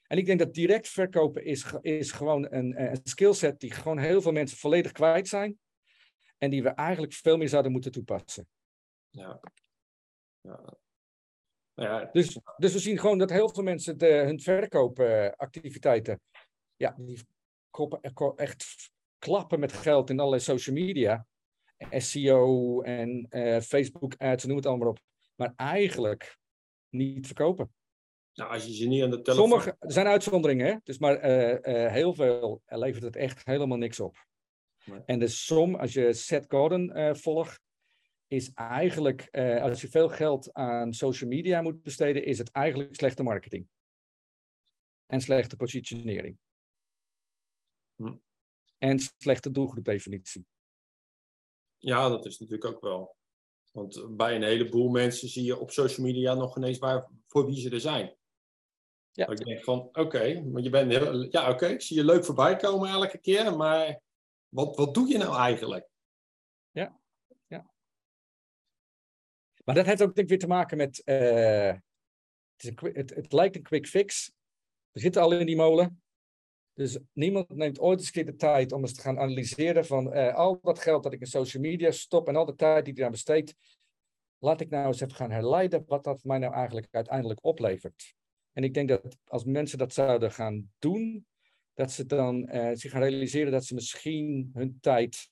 [0.06, 4.22] En ik denk dat direct verkopen is, is gewoon een, een skillset die gewoon heel
[4.22, 5.58] veel mensen volledig kwijt zijn.
[6.38, 8.48] En die we eigenlijk veel meer zouden moeten toepassen.
[9.10, 9.40] Ja.
[10.40, 10.76] ja.
[11.74, 12.08] ja.
[12.12, 16.20] Dus, dus we zien gewoon dat heel veel mensen de, hun verkoopactiviteiten,
[16.76, 17.26] ja, die
[17.70, 18.00] koppen
[18.36, 21.26] echt klappen met geld in allerlei social media.
[21.90, 25.00] SEO en uh, Facebook ads, noem het allemaal op.
[25.34, 26.38] Maar eigenlijk
[26.88, 27.74] niet verkopen.
[28.34, 29.48] Nou, als je ze niet aan de telefoon...
[29.48, 30.76] Sommige, er zijn uitzonderingen, hè?
[30.82, 34.26] Dus maar uh, uh, heel veel levert het echt helemaal niks op.
[34.84, 35.00] Nee.
[35.06, 37.60] En de som, als je Seth Godin volgt,
[38.26, 39.28] is eigenlijk,
[39.60, 43.68] als je veel geld aan social media moet besteden, is het eigenlijk slechte marketing.
[45.06, 46.38] En slechte positionering.
[47.96, 48.16] Hm.
[48.78, 50.46] En slechte doelgroepdefinitie.
[51.78, 53.16] Ja, dat is natuurlijk ook wel.
[53.72, 57.60] Want bij een heleboel mensen zie je op social media nog ineens waar, voor wie
[57.60, 58.16] ze er zijn.
[59.12, 59.28] Ja.
[59.28, 62.04] Ik denk van, oké, okay, maar je bent heel, ja, oké, okay, ik zie je
[62.04, 64.00] leuk voorbij komen elke keer, maar
[64.48, 65.88] wat, wat doe je nou eigenlijk?
[66.70, 67.00] Ja,
[67.46, 67.70] ja.
[69.64, 71.72] Maar dat heeft ook denk ik weer te maken met, uh,
[72.56, 74.32] het, is een, het, het lijkt een quick fix.
[74.90, 76.02] We zitten al in die molen.
[76.76, 80.34] Dus niemand neemt ooit eens keer de tijd om eens te gaan analyseren van uh,
[80.34, 82.98] al dat geld dat ik in social media stop en al de tijd die ik
[82.98, 83.54] eraan besteed,
[84.38, 88.14] laat ik nou eens even gaan herleiden wat dat mij nou eigenlijk uiteindelijk oplevert.
[88.52, 91.26] En ik denk dat als mensen dat zouden gaan doen,
[91.74, 95.28] dat ze dan uh, zich gaan realiseren dat ze misschien hun tijd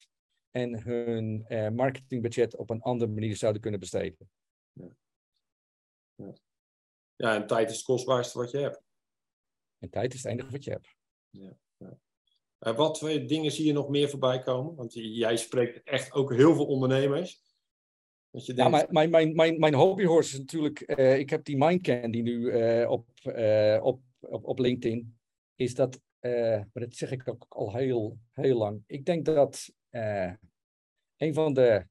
[0.50, 4.30] en hun uh, marketingbudget op een andere manier zouden kunnen besteden.
[4.72, 4.96] Ja.
[6.14, 6.32] Ja.
[7.16, 8.82] ja, en tijd is het kostbaarste wat je hebt.
[9.78, 10.96] En tijd is het enige wat je hebt.
[11.34, 11.56] Ja.
[12.60, 14.74] Uh, wat voor dingen zie je nog meer voorbij komen?
[14.74, 17.42] Want jij spreekt echt ook heel veel ondernemers.
[18.30, 18.76] Dat je denkt...
[18.76, 20.98] Ja, mijn, mijn, mijn, mijn hobbyhorse is natuurlijk...
[20.98, 23.08] Uh, ik heb die Mindcan die nu uh, op,
[23.80, 25.18] op, op, op LinkedIn...
[25.54, 26.00] is dat...
[26.20, 28.82] maar dat zeg ik ook al heel, heel lang.
[28.86, 29.72] Ik denk dat
[31.16, 31.86] een van de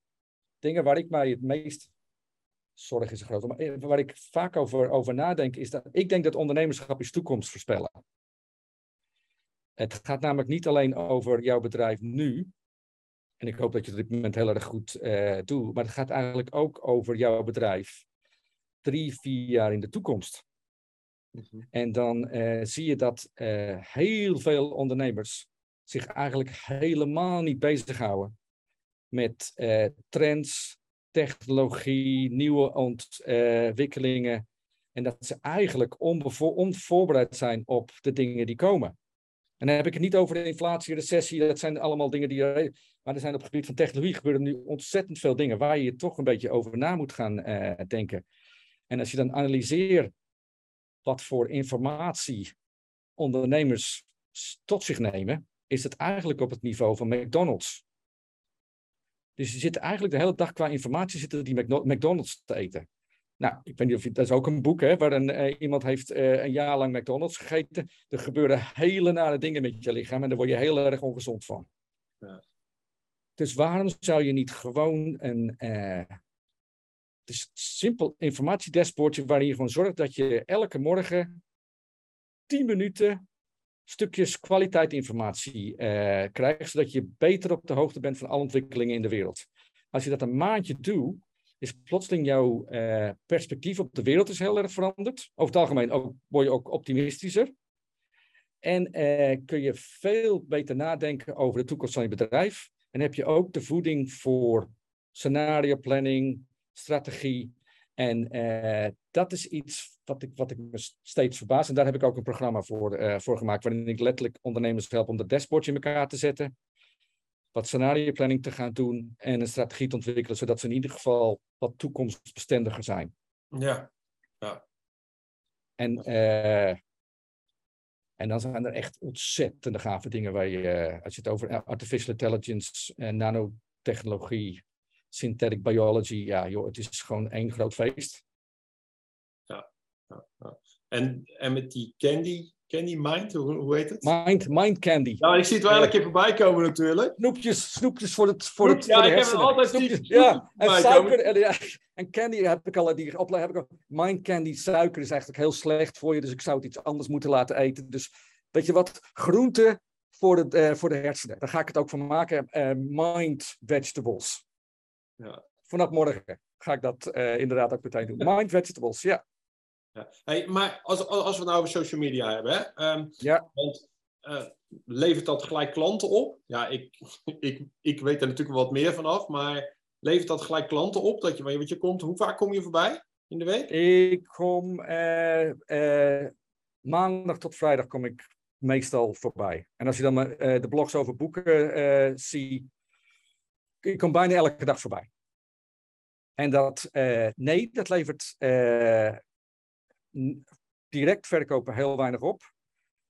[0.60, 1.92] dingen waar ik mij het meest
[2.74, 6.10] zorg is een groot, maar eh, waar ik vaak over, over nadenk, is dat ik
[6.10, 7.92] denk dat ondernemerschap is toekomst voorspellen.
[9.74, 12.52] Het gaat namelijk niet alleen over jouw bedrijf nu.
[13.38, 15.74] En ik hoop dat je het op dit moment heel erg goed uh, doet.
[15.74, 18.06] Maar het gaat eigenlijk ook over jouw bedrijf
[18.82, 20.46] drie, vier jaar in de toekomst.
[21.30, 21.62] Mhm.
[21.70, 25.48] En dan uh, zie je dat uh, heel veel ondernemers
[25.84, 28.38] zich eigenlijk helemaal niet bezighouden
[29.08, 29.54] met
[30.10, 30.78] trends,
[31.12, 34.48] technologie, nieuwe ontwikkelingen.
[34.92, 38.98] En dat ze eigenlijk onvoorbereid zijn op de dingen die komen.
[39.64, 42.42] En dan heb ik het niet over de inflatie, recessie, dat zijn allemaal dingen die.
[43.04, 45.96] Maar er zijn op het gebied van technologie gebeuren nu ontzettend veel dingen waar je
[45.96, 48.26] toch een beetje over na moet gaan uh, denken.
[48.88, 50.12] En als je dan analyseert
[51.02, 52.54] wat voor informatie
[53.14, 54.04] ondernemers
[54.66, 57.84] tot zich nemen, is het eigenlijk op het niveau van McDonald's.
[59.34, 62.88] Dus je zit eigenlijk de hele dag qua informatie zitten die McDonald's te eten.
[63.44, 65.56] Nou, ik weet niet of je, dat is ook een boek hè, waar een, uh,
[65.60, 67.90] iemand heeft uh, een jaar lang McDonald's gegeten.
[68.10, 71.46] Er gebeuren hele nare dingen met je lichaam en daar word je heel erg ongezond
[71.46, 71.68] van.
[72.18, 72.44] Ja.
[73.34, 76.04] Dus waarom zou je niet gewoon een uh,
[77.24, 81.44] dus simpel informatiedashboardje waarin je gewoon zorgt dat je elke morgen
[82.46, 83.30] 10 minuten
[83.84, 89.02] stukjes kwaliteitinformatie uh, krijgt, zodat je beter op de hoogte bent van alle ontwikkelingen in
[89.02, 89.46] de wereld.
[89.90, 91.16] Als je dat een maandje doet,
[91.64, 95.32] is plotseling jouw uh, perspectief op de wereld is heel erg veranderd.
[95.36, 97.54] Over het algemeen ook, word je ook optimistischer.
[98.60, 102.70] En uh, kun je veel beter nadenken over de toekomst van je bedrijf.
[102.90, 104.70] En heb je ook de voeding voor
[105.12, 106.40] scenario planning,
[106.74, 107.54] strategie.
[107.94, 111.70] En uh, dat is iets wat ik, wat ik me steeds verbaas.
[111.70, 115.10] En daar heb ik ook een programma voor, voor gemaakt, waarin ik letterlijk ondernemers help
[115.10, 116.58] om de dashboardje in elkaar te zetten
[117.54, 120.92] wat scenario planning te gaan doen en een strategie te ontwikkelen, zodat ze in ieder
[120.92, 123.16] geval wat toekomstbestendiger zijn.
[123.48, 123.92] Ja,
[124.40, 124.68] ja.
[125.76, 126.70] En, uh,
[128.16, 131.64] en dan zijn er echt ontzettende gave dingen waar je, uh, als je het over
[131.64, 134.64] artificial intelligence, en nanotechnologie,
[135.10, 138.24] synthetic biology, ja joh, het is gewoon één groot feest.
[139.44, 139.72] Ja,
[140.08, 140.60] ja, ja.
[140.88, 144.04] En, en met die candy Candy Mind, hoe, hoe heet het?
[144.04, 145.16] Mind, mind Candy.
[145.20, 147.14] Nou, ik zie het wel elke keer voorbij komen natuurlijk.
[147.18, 149.46] Snoepjes, snoepjes voor het voor het Ja, voor de heb hersenen.
[149.46, 151.54] altijd Snoepjes, Ja, en suiker en, ja,
[151.94, 153.78] en candy heb ik al, die opleiding heb ik al.
[153.88, 157.08] Mind Candy, suiker is eigenlijk heel slecht voor je, dus ik zou het iets anders
[157.08, 157.90] moeten laten eten.
[157.90, 158.14] Dus
[158.52, 161.40] weet je wat, groente voor de, uh, voor de hersenen.
[161.40, 162.48] Daar ga ik het ook van maken.
[162.52, 164.46] Uh, mind Vegetables.
[165.16, 165.44] Ja.
[165.62, 168.36] Vanaf morgen ga ik dat uh, inderdaad ook meteen doen.
[168.36, 169.26] Mind Vegetables, ja.
[169.94, 170.10] Ja.
[170.24, 172.92] Hey, maar als, als we nou over social media hebben, hè?
[172.92, 173.50] Um, ja.
[173.54, 173.90] want
[174.22, 174.46] uh,
[174.86, 176.40] levert dat gelijk klanten op?
[176.46, 177.00] Ja, ik,
[177.40, 181.22] ik, ik weet er natuurlijk wat meer vanaf, maar levert dat gelijk klanten op?
[181.22, 183.70] Dat je, want je komt, hoe vaak kom je voorbij in de week?
[183.70, 186.28] Ik kom uh, uh,
[186.80, 188.28] maandag tot vrijdag kom ik
[188.58, 189.68] meestal voorbij.
[189.76, 192.64] En als je dan de blogs over boeken ziet,
[193.80, 195.10] ik kom bijna elke dag voorbij.
[196.34, 196.90] En dat,
[197.36, 198.36] nee, dat levert
[200.90, 202.42] direct verkopen heel weinig op.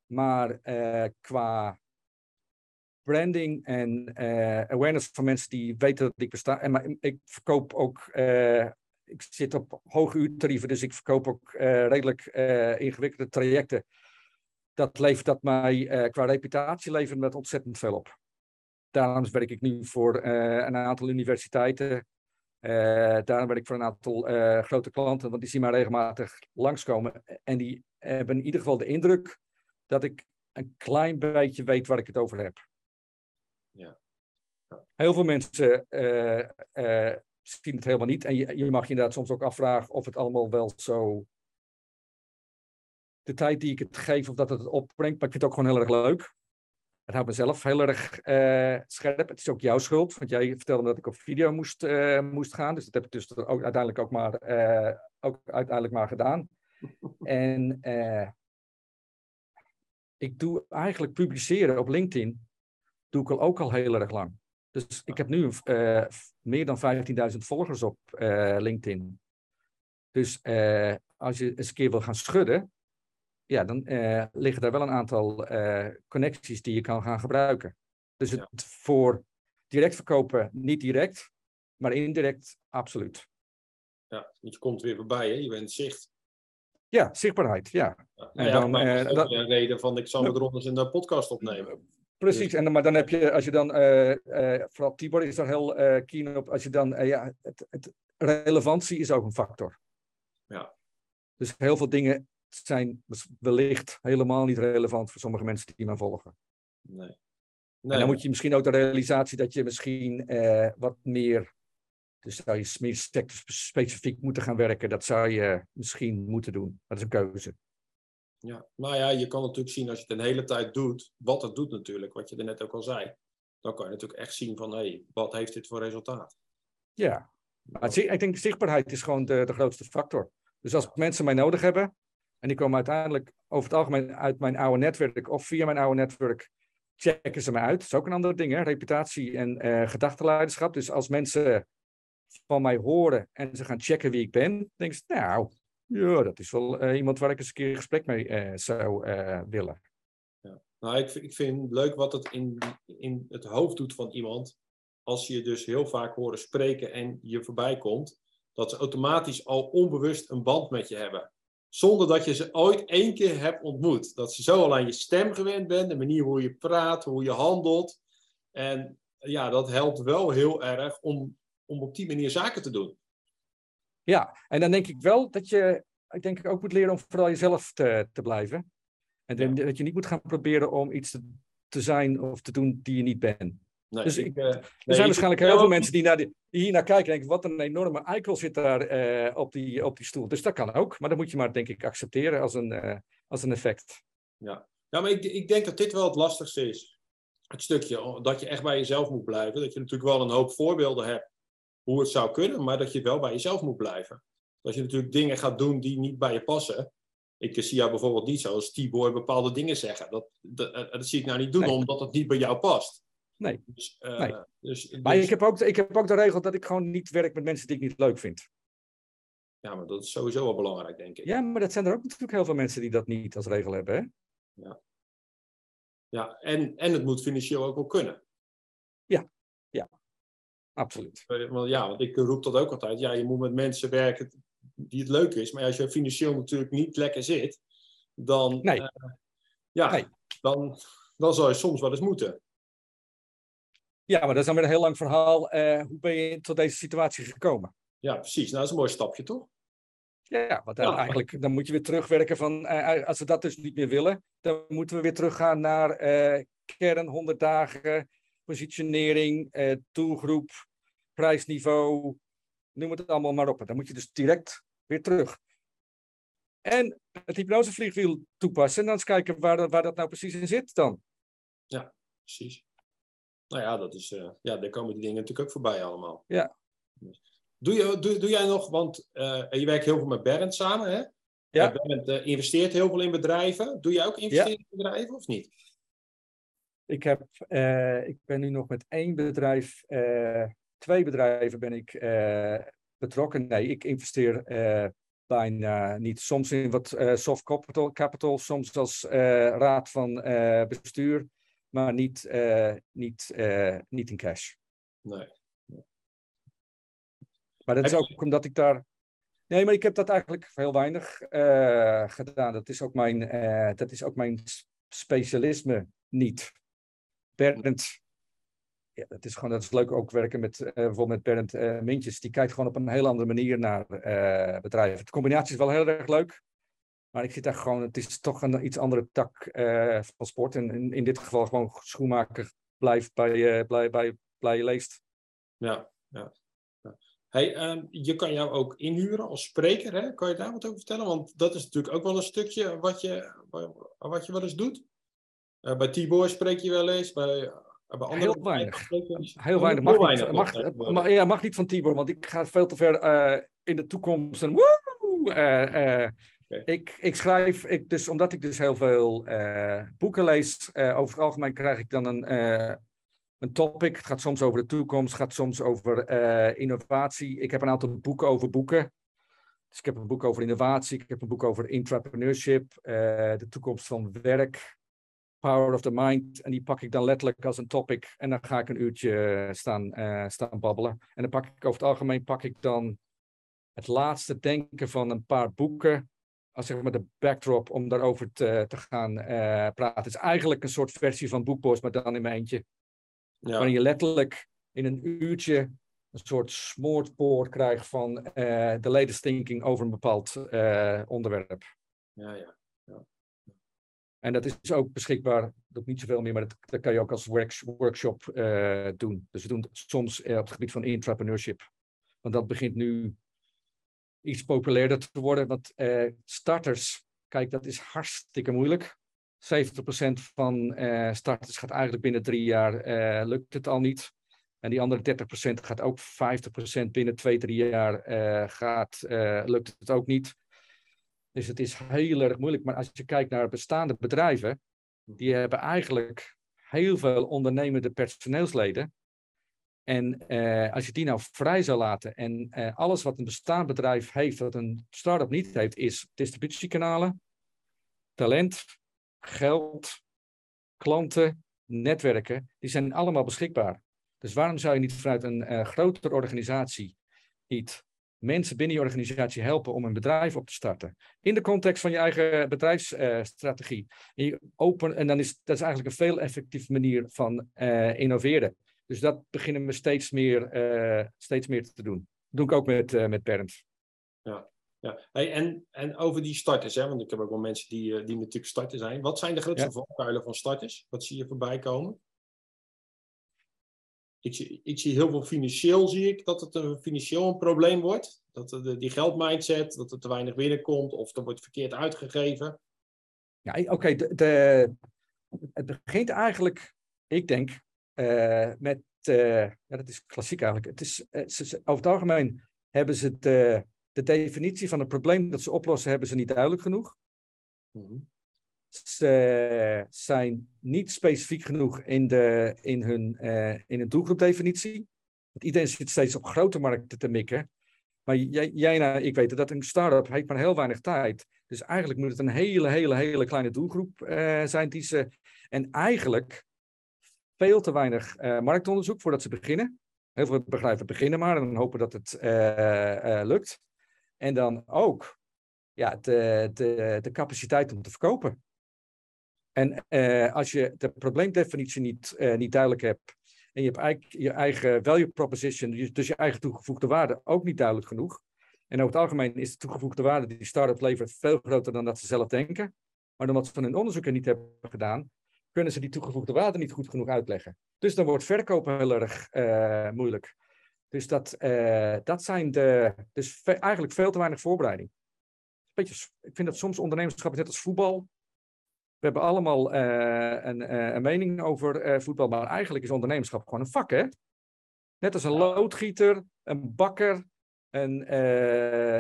[0.06, 1.80] Maar uh, qua
[3.04, 6.60] branding en uh, awareness van mensen die weten dat ik besta.
[6.60, 8.10] En maar ik verkoop ook.
[8.14, 8.66] Uh,
[9.04, 12.26] ik zit op hoge uurtarieven, dus ik verkoop ook redelijk
[12.80, 13.86] ingewikkelde trajecten.
[14.74, 18.18] Dat levert dat mij qua reputatie levert met ontzettend veel op.
[18.90, 22.08] Daarom werk ik nu voor een aantal universiteiten
[22.64, 26.40] uh, daarom ben ik voor een aantal uh, grote klanten, want die zien mij regelmatig
[26.54, 27.24] langskomen.
[27.44, 29.40] En die hebben in ieder geval de indruk
[29.86, 32.68] dat ik een klein beetje weet waar ik het over heb.
[33.72, 34.00] Ja.
[34.96, 38.26] Heel veel mensen uh, zien het helemaal niet.
[38.26, 41.26] En je, je, mag je inderdaad soms ook afvragen of het allemaal wel zo.
[43.24, 45.20] De tijd die ik het geef, of dat het het opbrengt.
[45.20, 46.34] Maar ik vind het ook gewoon heel erg leuk.
[47.04, 49.30] Het houdt mezelf heel erg uh, scherp.
[49.30, 52.20] Het is ook jouw schuld, want jij vertelde me dat ik op video moest, uh,
[52.20, 52.76] moest gaan.
[52.76, 56.50] Dus dat heb ik dus ook uiteindelijk ook maar, uh, ook uiteindelijk maar gedaan.
[57.20, 57.80] en
[60.18, 62.48] ik doe eigenlijk publiceren op LinkedIn,
[63.10, 64.32] doe ik al ook al heel erg lang.
[64.72, 65.52] Dus ik heb nu
[66.42, 66.78] meer dan
[67.32, 67.98] 15.000 volgers op
[68.58, 69.20] LinkedIn.
[70.12, 70.44] Dus
[71.18, 72.72] als je eens een keer wil gaan schudden,
[73.46, 77.78] ja, dan uh, liggen daar wel een aantal uh, connecties die je kan gaan gebruiken.
[78.16, 78.50] Dus het ja.
[78.66, 79.24] voor
[79.68, 81.32] direct verkopen niet direct,
[81.76, 83.28] maar indirect absoluut.
[84.08, 85.34] Ja, je komt weer voorbij, hè?
[85.34, 86.10] je bent zicht.
[86.90, 87.96] Ja, zichtbaarheid, ja.
[88.16, 90.66] ja en dan, ja, dan, uh, dat is een reden van ik zal met Rondes
[90.66, 91.88] in de podcast opnemen.
[92.18, 93.70] Precies, en, maar dan heb je, als je dan,
[94.72, 95.76] vooral Tibor is daar heel
[96.06, 99.80] keen op, als je dan, ja, het, het, relevantie is ook een factor.
[100.46, 100.76] Ja.
[101.36, 102.28] Dus heel veel dingen
[102.64, 103.04] zijn
[103.40, 106.36] wellicht helemaal niet relevant voor sommige mensen die me volgen.
[106.82, 107.08] Nee.
[107.08, 107.18] nee.
[107.94, 110.26] En dan moet je misschien ook de realisatie dat je misschien
[110.78, 111.54] wat meer,
[112.20, 112.96] dus zou je meer
[113.46, 116.82] specifiek moeten gaan werken, dat zou je misschien moeten doen.
[116.88, 117.56] Dat is een keuze.
[118.38, 121.42] Ja, nou ja, je kan natuurlijk zien als je het een hele tijd doet, wat
[121.42, 123.14] het doet natuurlijk, wat je er net ook al zei.
[123.62, 126.38] Dan kan je natuurlijk echt zien van, hé, hey, wat heeft dit voor resultaat?
[126.94, 130.32] Ja, maar ik denk zichtbaarheid is gewoon de, de grootste factor.
[130.60, 131.96] Dus als mensen mij nodig hebben,
[132.44, 136.02] en die komen uiteindelijk over het algemeen uit mijn oude netwerk of via mijn oude
[136.02, 136.50] netwerk,
[136.96, 137.80] checken ze me uit.
[137.80, 138.62] Dat is ook een ander ding, hè?
[138.62, 140.74] reputatie en uh, gedachtenleiderschap.
[140.74, 141.68] Dus als mensen
[142.48, 145.50] van mij horen en ze gaan checken wie ik ben, denken ze, nou,
[145.86, 148.52] ja, dat is wel uh, iemand waar ik eens een keer een gesprek mee uh,
[148.56, 149.06] zou
[149.50, 149.82] willen.
[150.40, 150.62] Ja.
[150.80, 154.58] Nou, ik, ik vind leuk wat het in, in het hoofd doet van iemand.
[155.04, 158.20] Als je dus heel vaak horen spreken en je voorbij komt,
[158.54, 161.33] dat ze automatisch al onbewust een band met je hebben.
[161.74, 164.16] Zonder dat je ze ooit één keer hebt ontmoet.
[164.16, 167.24] Dat ze zo al aan je stem gewend bent, de manier hoe je praat, hoe
[167.24, 168.02] je handelt.
[168.52, 172.98] En ja, dat helpt wel heel erg om, om op die manier zaken te doen.
[174.04, 177.30] Ja, en dan denk ik wel dat je, ik denk ook moet leren om vooral
[177.30, 178.72] jezelf te, te blijven.
[179.26, 179.66] En ja.
[179.66, 181.32] dat je niet moet gaan proberen om iets te,
[181.68, 183.54] te, zijn of te doen die je niet bent.
[183.94, 186.72] Nee, dus ik, uh, er nee, zijn waarschijnlijk heel veel mensen die, naar die, hier
[186.72, 190.06] naar kijken en denken, wat een enorme eikel zit daar eh, op, die, op die
[190.06, 190.28] stoel.
[190.28, 192.98] Dus dat kan ook, maar dat moet je maar denk ik accepteren als een, eh,
[193.28, 194.04] als een effect.
[194.38, 197.00] Ja, maar ik, ik denk dat dit wel het lastigste is.
[197.48, 199.62] Het stukje oh, dat je echt bij jezelf moet blijven.
[199.62, 201.30] Dat je natuurlijk wel een hoop voorbeelden hebt
[201.84, 204.24] hoe het zou kunnen, maar dat je wel bij jezelf moet blijven.
[204.62, 206.92] Dat je natuurlijk dingen gaat doen die niet bij je passen.
[207.38, 210.10] Ik zie jou bijvoorbeeld niet zo als Tibor bepaalde dingen zeggen.
[210.10, 211.72] Dat, dat, dat, dat zie ik nou niet doen Nee.
[211.72, 213.04] omdat het niet bij jou past.
[213.36, 213.64] Nee.
[213.66, 214.36] Dus, eh, Nee.
[214.60, 217.34] dus, Maar ik heb, ook, ik heb ook de regel dat ik gewoon niet werk
[217.34, 218.48] met mensen die ik niet leuk vind.
[219.60, 221.26] ja, maar dat is sowieso wel belangrijk, denk ik.
[221.26, 223.72] Ja, maar dat zijn er ook natuurlijk heel veel mensen die dat niet als regel
[223.72, 223.96] hebben.
[223.96, 224.02] Hè?
[226.10, 228.22] Ja, en, en het moet financieel ook wel kunnen.
[230.76, 231.24] Absoluut.
[231.28, 233.00] Eh, Want ja, want ik roep dat ook altijd.
[233.00, 234.44] Ja, je moet met mensen werken
[234.76, 235.52] die het leuk is.
[235.52, 237.60] Maar als je financieel natuurlijk niet lekker zit,
[238.14, 238.80] dan, Nee.
[238.82, 238.88] eh,
[239.72, 240.06] ja, Nee.
[240.42, 240.78] dan,
[241.18, 242.42] dan zal je soms wel eens moeten.
[244.06, 245.50] Ja, maar dat is dan weer een heel lang verhaal.
[245.50, 247.76] Eh, hoe ben je tot deze situatie gekomen?
[248.00, 248.46] Ja, precies.
[248.46, 249.48] Nou, dat is een mooi stapje, toch?
[250.24, 250.98] Ja, want dan Ja.
[250.98, 254.24] eigenlijk dan moet je weer terugwerken van, eh, als we dat dus niet meer willen,
[254.42, 256.44] dan moeten we weer teruggaan naar eh,
[256.78, 258.10] kern, 100 dagen,
[258.44, 260.50] positionering, eh doelgroep,
[261.14, 262.16] prijsniveau,
[262.72, 263.68] noem het allemaal maar op.
[263.68, 265.38] Dan moet je dus direct weer terug.
[266.62, 270.48] En het hypnosevliegwiel toepassen en dan eens kijken waar, dat- waar dat nou precies in
[270.48, 271.02] zit dan.
[272.24, 272.64] Precies.
[273.54, 276.24] Nou ja, dat is, eh, ja, daar komen die dingen natuurlijk ook voorbij allemaal.
[276.28, 276.56] Ja.
[277.64, 280.92] Doe, je, doe, doe jij nog, want eh, je werkt heel veel met Bernd samen,
[280.92, 281.04] hè?
[281.50, 281.74] Ja.
[281.74, 283.82] Eh, Bernd eh, investeert heel veel in bedrijven.
[283.82, 285.50] Doe jij ook investeren in bedrijven of niet?
[286.86, 287.22] Ik, heb,
[288.08, 289.84] ik ben nu nog met één bedrijf,
[290.78, 291.92] twee bedrijven ben ik
[292.98, 293.48] betrokken.
[293.48, 294.44] Nee, ik investeer
[295.26, 296.20] bijna niet.
[296.20, 300.14] Soms in wat soft capital, capital soms als raad van
[300.68, 301.28] bestuur,
[301.74, 304.54] maar niet, eh, niet, eh, niet in cash.
[305.02, 305.28] Nee.
[307.66, 308.86] Maar dat is ook omdat ik daar.
[309.48, 312.54] Nee, maar ik heb dat eigenlijk heel weinig eh, gedaan.
[312.54, 313.20] Dat is ook mijn,
[313.76, 314.44] dat is ook mijn
[314.90, 316.52] specialisme niet.
[317.36, 318.02] Bernd,
[318.94, 322.20] ja, dat is gewoon dat is leuk ook werken met bijvoorbeeld met Bernd Mintjes.
[322.20, 323.86] Die kijkt gewoon op een heel andere manier naar
[324.62, 325.06] bedrijven.
[325.06, 326.42] De combinatie is wel heel erg leuk.
[327.14, 330.56] Maar ik zit daar gewoon, het is toch een iets andere tak eh, van sport.
[330.56, 335.02] En in, in dit geval gewoon schoenmaker blijft bij, je bij, bij, bij je leest.
[335.58, 336.34] Ja, ja.
[336.82, 336.98] ja.
[337.30, 340.14] Hey, ehm, je kan jou ook inhuren als spreker, hè?
[340.14, 341.06] Kan je daar wat over vertellen?
[341.06, 343.44] Want dat is natuurlijk ook wel een stukje wat je,
[343.98, 344.84] wat je wel eens doet.
[345.60, 348.90] Eh, bij Tibor spreek je wel eens, bij, eh, bij andere Heel weinig.
[349.34, 349.84] Heel weinig.
[349.84, 353.50] Mag, niet, mag, mag, ja, mag niet van Tibor, want ik ga veel te ver
[353.64, 354.44] in de toekomst.
[354.44, 356.14] En woe,
[356.48, 361.16] Ik, ik schrijf, ik, dus omdat ik dus heel veel eh, boeken lees, eh, over
[361.16, 362.76] het algemeen krijg ik dan een, eh,
[363.38, 363.96] een topic.
[363.96, 366.10] Het gaat soms over de toekomst, gaat soms over
[366.58, 367.40] innovatie.
[367.40, 368.92] Ik heb een aantal boeken over boeken.
[369.74, 372.94] Dus ik heb een boek over innovatie, ik heb een boek over intrapreneurship, eh,
[373.38, 374.78] de toekomst van werk.
[375.40, 376.42] Power of the Mind.
[376.42, 378.14] En die pak ik dan letterlijk als een topic.
[378.18, 379.92] En dan ga ik een uurtje staan,
[380.32, 380.98] staan babbelen.
[381.14, 382.98] En dan pak ik over het algemeen pak ik dan
[383.74, 386.10] het laatste denken van een paar boeken.
[386.54, 389.26] Als zeg maar de backdrop om daarover te, te gaan uh,
[389.74, 389.94] praten.
[389.94, 392.66] Het is eigenlijk een soort versie van Boekbos, maar dan in mijn eentje.
[393.40, 393.52] Ja.
[393.52, 395.58] Waarin je letterlijk in een uurtje
[396.10, 401.64] een soort smoortpoort krijgt van uh, de latest thinking over een bepaald uh, onderwerp.
[402.12, 403.06] Ja, ja, ja.
[404.20, 407.12] En dat is ook beschikbaar, doe niet zoveel meer, maar dat, dat kan je ook
[407.12, 408.24] als work, workshop
[408.98, 409.28] doen.
[409.32, 411.72] Dus we doen het soms op het gebied van intrapreneurship.
[412.20, 413.16] Want dat begint nu
[414.24, 415.48] iets populairder te worden.
[415.48, 418.98] Want uh, starters, kijk, dat is hartstikke moeilijk.
[419.38, 419.48] 70%
[420.14, 424.14] van uh, starters gaat eigenlijk binnen drie jaar, uh, lukt het al niet.
[424.60, 425.02] En die andere
[425.50, 426.04] 30% gaat ook 50%
[426.92, 428.02] binnen twee, drie jaar,
[428.50, 429.02] gaat,
[429.46, 430.36] lukt het ook niet.
[431.32, 432.64] Dus het is heel erg moeilijk.
[432.64, 434.62] Maar als je kijkt naar bestaande bedrijven,
[435.04, 436.36] die hebben eigenlijk
[436.70, 438.94] heel veel ondernemende personeelsleden.
[439.84, 443.68] En uh, als je die nou vrij zou laten en uh, alles wat een bestaand
[443.68, 447.22] bedrijf heeft, wat een start-up niet heeft, is distributiekanalen,
[448.14, 448.66] talent,
[449.20, 450.02] geld,
[450.78, 453.82] klanten, netwerken, die zijn allemaal beschikbaar.
[454.18, 456.96] Dus waarom zou je niet vanuit een uh, grotere organisatie
[457.48, 457.84] niet
[458.18, 460.96] mensen binnen je organisatie helpen om een bedrijf op te starten?
[461.22, 463.88] In de context van je eigen bedrijfsstrategie.
[464.16, 467.48] en, open, en dan is dat is eigenlijk een veel effectieve manier van
[467.96, 468.56] innoveren.
[468.86, 471.98] Dus dat beginnen we steeds meer, uh, steeds meer te doen.
[471.98, 473.64] Dat doe ik ook met, uh, met Bernd.
[474.22, 475.08] Ja, ja.
[475.12, 476.88] Hey, en, en over die starters, hè?
[476.88, 479.02] want ik heb ook wel mensen die, uh, die natuurlijk starters zijn.
[479.02, 479.72] Wat zijn de grootste ja.
[479.72, 480.86] valkuilen van starters?
[480.90, 482.02] Wat zie je voorbij komen?
[484.20, 487.82] Ik zie, ik zie heel veel financieel, zie ik, dat het een financieel een probleem
[487.82, 488.24] wordt.
[488.32, 492.60] Dat de, die geldmindset, dat er te weinig binnenkomt of er wordt verkeerd uitgegeven.
[493.42, 493.74] Ja, oké.
[493.74, 493.96] Okay,
[495.54, 496.74] het begint eigenlijk,
[497.08, 497.62] ik denk,
[498.60, 500.72] met, uh, ja, dat is klassiek eigenlijk.
[500.72, 501.06] Het is,
[501.40, 505.90] is, over het algemeen hebben ze de, de definitie van het probleem dat ze oplossen,
[505.90, 506.96] hebben ze niet duidelijk genoeg.
[507.72, 508.12] Mm -hmm.
[508.70, 514.88] Ze zijn niet specifiek genoeg in, de, in, hun, uh, in hun doelgroepdefinitie.
[515.32, 517.50] Want iedereen zit steeds op grote markten te mikken.
[518.04, 521.26] Maar jij, jij nou, ik weet dat een start-up heeft maar heel weinig tijd.
[521.48, 525.08] Dus eigenlijk moet het een hele, hele, hele kleine doelgroep uh, zijn die ze.
[525.50, 526.46] En eigenlijk
[527.44, 529.80] veel te weinig uh, marktonderzoek voordat ze beginnen.
[530.14, 533.62] Heel veel bedrijven beginnen maar en hopen dat het uh, uh, lukt.
[534.18, 535.20] En dan ook
[535.74, 538.44] ja, de, de, de capaciteit om te verkopen.
[539.52, 539.88] En
[540.34, 543.16] als je de probleemdefinitie niet, niet duidelijk hebt
[543.54, 547.44] en je hebt eigenlijk je eigen value proposition, dus, dus je eigen toegevoegde waarde, ook
[547.44, 548.22] niet duidelijk genoeg.
[548.68, 552.00] En over het algemeen is de toegevoegde waarde die start-up levert veel groter dan dat
[552.00, 552.76] ze zelf denken.
[553.16, 555.12] Maar omdat ze van hun onderzoeken niet hebben gedaan,
[555.54, 557.58] kunnen ze die toegevoegde waarde niet goed genoeg uitleggen.
[557.78, 560.36] Dus dan wordt verkopen heel erg uh, moeilijk.
[560.88, 562.96] Dus dat, uh, dat zijn de.
[563.14, 564.90] Dus eigenlijk veel te weinig voorbereiding.
[565.74, 568.08] Beetje, ik vind dat soms ondernemerschap is net als voetbal.
[569.00, 573.72] We hebben allemaal uh, een, een, mening over voetbal, maar eigenlijk is ondernemerschap gewoon een
[573.72, 574.06] vak, hè?
[574.98, 577.26] Net als een loodgieter, een bakker,
[577.70, 578.06] een,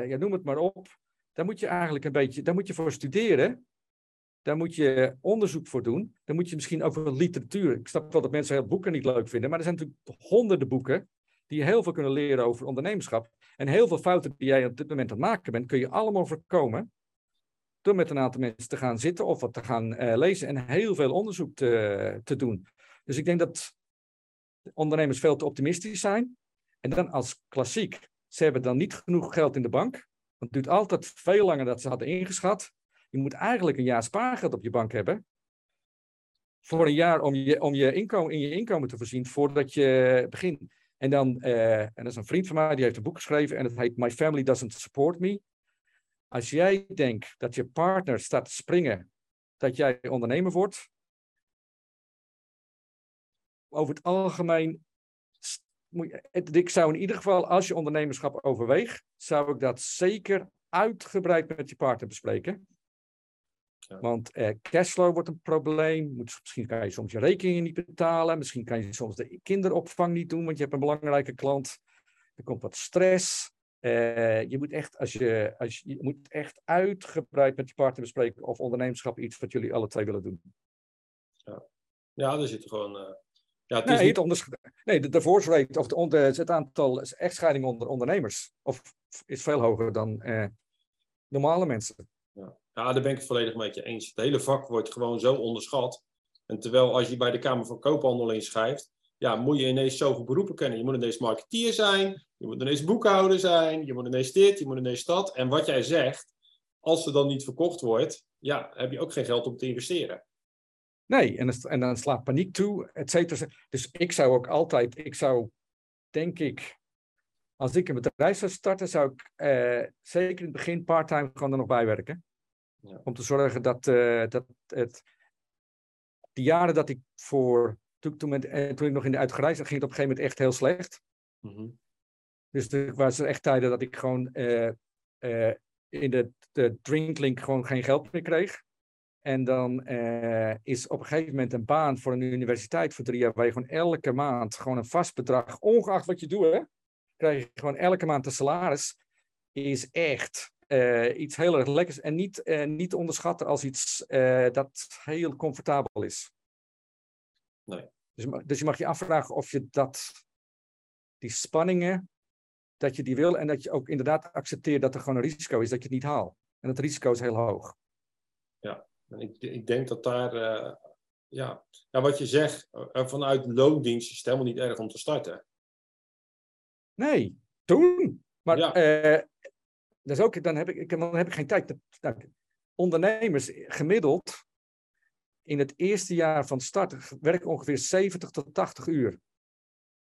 [0.07, 0.87] ja, noem het maar op.
[1.33, 3.65] Daar moet je eigenlijk een beetje, daar moet je voor studeren.
[4.43, 6.15] Daar moet je onderzoek voor doen.
[6.23, 7.79] Dan moet je misschien over literatuur.
[7.79, 10.67] Ik snap wel dat mensen heel boeken niet leuk vinden, maar er zijn natuurlijk honderden
[10.67, 11.09] boeken
[11.47, 13.29] die heel veel kunnen leren over ondernemerschap.
[13.55, 15.89] En heel veel fouten die jij op dit moment aan het maken bent, kun je
[15.89, 16.91] allemaal voorkomen
[17.81, 20.67] door met een aantal mensen te gaan zitten of wat te gaan uh, lezen en
[20.67, 22.67] heel veel onderzoek te, te doen.
[23.03, 23.75] Dus ik denk dat
[24.73, 26.37] ondernemers veel te optimistisch zijn.
[26.79, 29.93] En dan als klassiek, ze hebben dan niet genoeg geld in de bank.
[30.37, 32.71] Want het duurt altijd veel langer dan ze hadden ingeschat.
[33.13, 35.25] Je moet eigenlijk een jaar spaargeld op je bank hebben.
[36.59, 40.27] Voor een jaar om je, om je inkomen, in je inkomen te voorzien voordat je
[40.29, 40.61] begint.
[40.97, 43.57] En dan, uh, en dat is een vriend van mij, die heeft een boek geschreven
[43.57, 45.41] en het heet My Family Doesn't Support Me.
[46.27, 49.11] Als jij denkt dat je partner staat te springen,
[49.57, 50.89] dat jij ondernemer wordt,
[53.69, 54.85] over het algemeen,
[56.51, 61.69] ik zou in ieder geval, als je ondernemerschap overweegt, zou ik dat zeker uitgebreid met
[61.69, 62.67] je partner bespreken.
[63.87, 66.13] Want eh, cashflow wordt een probleem.
[66.15, 68.37] Moet, misschien kan je soms je rekeningen niet betalen.
[68.37, 71.79] Misschien kan je soms de kinderopvang niet doen, want je hebt een belangrijke klant.
[72.35, 73.51] Er komt wat stress.
[73.79, 78.01] Uh, je moet echt, als je, als je, je, moet echt uitgebreid met je partner
[78.01, 80.41] bespreken of ondernemerschap iets wat jullie alle twee willen doen.
[81.35, 81.63] Ja,
[82.13, 82.95] ja er zit gewoon.
[82.95, 83.13] Uh,
[83.65, 84.17] ja, het nee, niet...
[84.17, 88.81] het nee, de divorce rate of de, de, het aantal echtscheidingen onder ondernemers of,
[89.25, 90.23] is veel hoger dan
[91.27, 92.07] normale mensen.
[92.73, 92.93] Ja.
[92.93, 94.07] Daar ben ik het volledig met je eens.
[94.07, 96.03] Het hele vak wordt gewoon zo onderschat.
[96.45, 100.23] En terwijl als je bij de Kamer van Koophandel inschrijft, ja, moet je ineens zoveel
[100.23, 100.77] beroepen kennen.
[100.77, 104.65] Je moet ineens marketeer zijn, je moet ineens boekhouder zijn, je moet ineens dit, je
[104.65, 105.35] moet ineens dat.
[105.35, 106.33] En wat jij zegt,
[106.79, 110.25] als ze dan niet verkocht wordt, ja, heb je ook geen geld om te investeren.
[111.05, 113.47] Nee, en, en dan slaat paniek toe, et cetera.
[113.69, 115.49] Dus ik zou ook altijd, ik zou,
[116.09, 116.79] denk ik,
[117.55, 121.51] als ik een bedrijf zou starten, zou ik uh, zeker in het begin parttime gewoon
[121.51, 122.23] er nog bij werken.
[122.87, 123.01] Ja.
[123.03, 125.03] Om te zorgen dat, uh, dat het,
[126.33, 128.41] de jaren dat ik voor, toen, toen, met,
[128.77, 131.01] toen ik nog in de uitgereisd ging het op een gegeven moment echt heel slecht.
[131.39, 131.79] Mm -hmm.
[132.49, 134.25] Dus er was echt tijden dat ik gewoon
[135.89, 138.63] in de, de drinklink gewoon geen geld meer kreeg.
[139.21, 143.19] En dan uh, is op een gegeven moment een baan voor een universiteit voor drie
[143.19, 146.61] jaar, waar je gewoon elke maand gewoon een vast bedrag, ongeacht wat je doet, hè,
[147.15, 148.97] krijg je gewoon elke maand een salaris,
[149.51, 154.05] is echt uh, iets heel erg lekkers en niet, uh, niet onderschatten als iets
[154.51, 156.31] dat heel comfortabel is.
[157.63, 157.89] Nee.
[158.13, 160.11] Dus, dus je mag je afvragen of je dat,
[161.17, 162.09] die spanningen,
[162.77, 165.59] dat je die wil en dat je ook inderdaad accepteert dat er gewoon een risico
[165.59, 166.35] is dat je het niet haalt.
[166.59, 167.75] En het risico is heel hoog.
[168.59, 170.33] Ja, en ik, ik denk dat daar,
[171.27, 175.45] ja, ja, wat je zegt, vanuit loondienst is het helemaal niet erg om te starten.
[176.93, 178.25] Nee, toen.
[178.41, 179.31] Maar ja.
[180.11, 181.75] Is ook, dan, heb ik, dan heb ik geen tijd.
[182.75, 184.45] Ondernemers gemiddeld
[185.43, 189.19] in het eerste jaar van start werken ongeveer 70 tot 80 uur.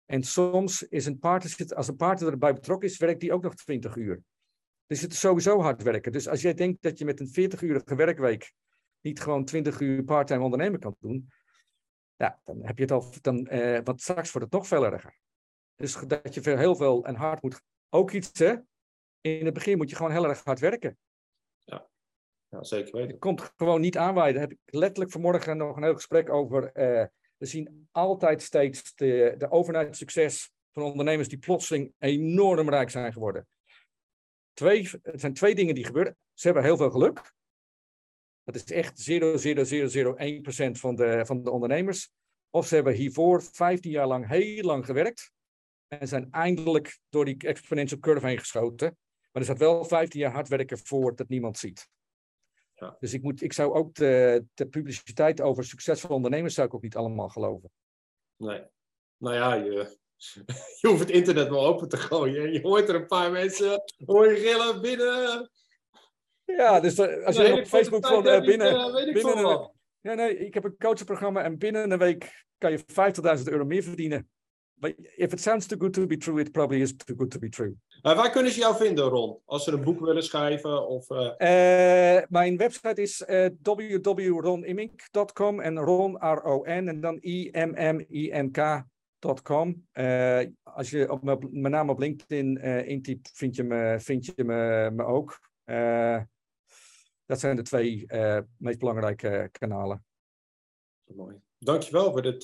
[0.05, 3.55] En soms is een partner, als een partner erbij betrokken is, werkt die ook nog
[3.55, 4.23] 20 uur.
[4.85, 6.11] Dus het is sowieso hard werken.
[6.11, 8.53] Dus als jij denkt dat je met een 40-urige werkweek
[9.01, 11.31] niet gewoon 20 uur parttime ondernemen kan doen,
[12.15, 15.19] ja, dan heb je het al, dan, eh, want straks wordt het nog veel erger.
[15.75, 17.61] Dus dat je heel veel en hard moet.
[17.89, 18.55] Ook iets, hè?
[19.21, 20.97] In het begin moet je gewoon heel erg hard werken.
[21.63, 21.89] Ja,
[22.47, 23.09] ja zeker weten.
[23.09, 24.33] Het komt gewoon niet aanwaaien.
[24.33, 26.63] Daar heb ik letterlijk vanmorgen nog een heel gesprek over.
[26.63, 27.05] Uh,
[27.37, 33.13] we zien altijd steeds de, de overnight succes van ondernemers die plotseling enorm rijk zijn
[33.13, 33.47] geworden.
[34.53, 36.17] Twee, er zijn twee dingen die gebeuren.
[36.33, 37.33] Ze hebben heel veel geluk.
[38.43, 42.11] Dat is echt 0,0001% van de, van de ondernemers.
[42.49, 45.31] Of ze hebben hiervoor 15 jaar lang heel lang gewerkt.
[45.87, 48.97] En zijn eindelijk door die exponential curve heen geschoten.
[49.31, 51.89] Maar er staat wel 15 jaar hard werken voor dat niemand ziet.
[52.75, 52.97] Ja.
[52.99, 56.81] Dus ik, moet, ik zou ook de, de publiciteit over succesvolle ondernemers zou ik ook
[56.81, 57.71] niet allemaal geloven.
[58.35, 58.63] Nee.
[59.17, 59.97] Nou ja, je,
[60.81, 62.53] je hoeft het internet wel open te gooien.
[62.53, 65.49] Je hoort er een paar mensen hoor je gillen binnen.
[66.45, 68.73] Ja, dus als je nee, op Facebook van uh, binnen.
[68.73, 69.71] Uh, binnen een,
[70.01, 72.79] ja, nee, ik heb een coachingprogramma en binnen een week kan je
[73.39, 74.29] 50.000 euro meer verdienen.
[74.73, 77.39] But if it sounds too good to be true, it probably is too good to
[77.39, 77.77] be true.
[78.03, 79.39] Uh, waar kunnen ze jou vinden, Ron?
[79.45, 80.87] Als ze een boek willen schrijven?
[80.87, 81.07] Of,
[82.29, 83.23] mijn website is
[83.63, 88.89] www.ronimink.com en Ron, R-O-N, en dan I-M-M-I-N-K
[89.43, 89.87] Com.
[89.93, 94.43] Uh, als je op mijn naam op LinkedIn uh, intypt, vind je me, vind je
[94.43, 95.39] me, me ook.
[95.65, 96.21] Uh,
[97.25, 98.05] dat zijn de twee
[98.57, 100.05] meest belangrijke kanalen.
[101.03, 101.35] Mooi.
[101.57, 102.43] Dankjewel voor dit.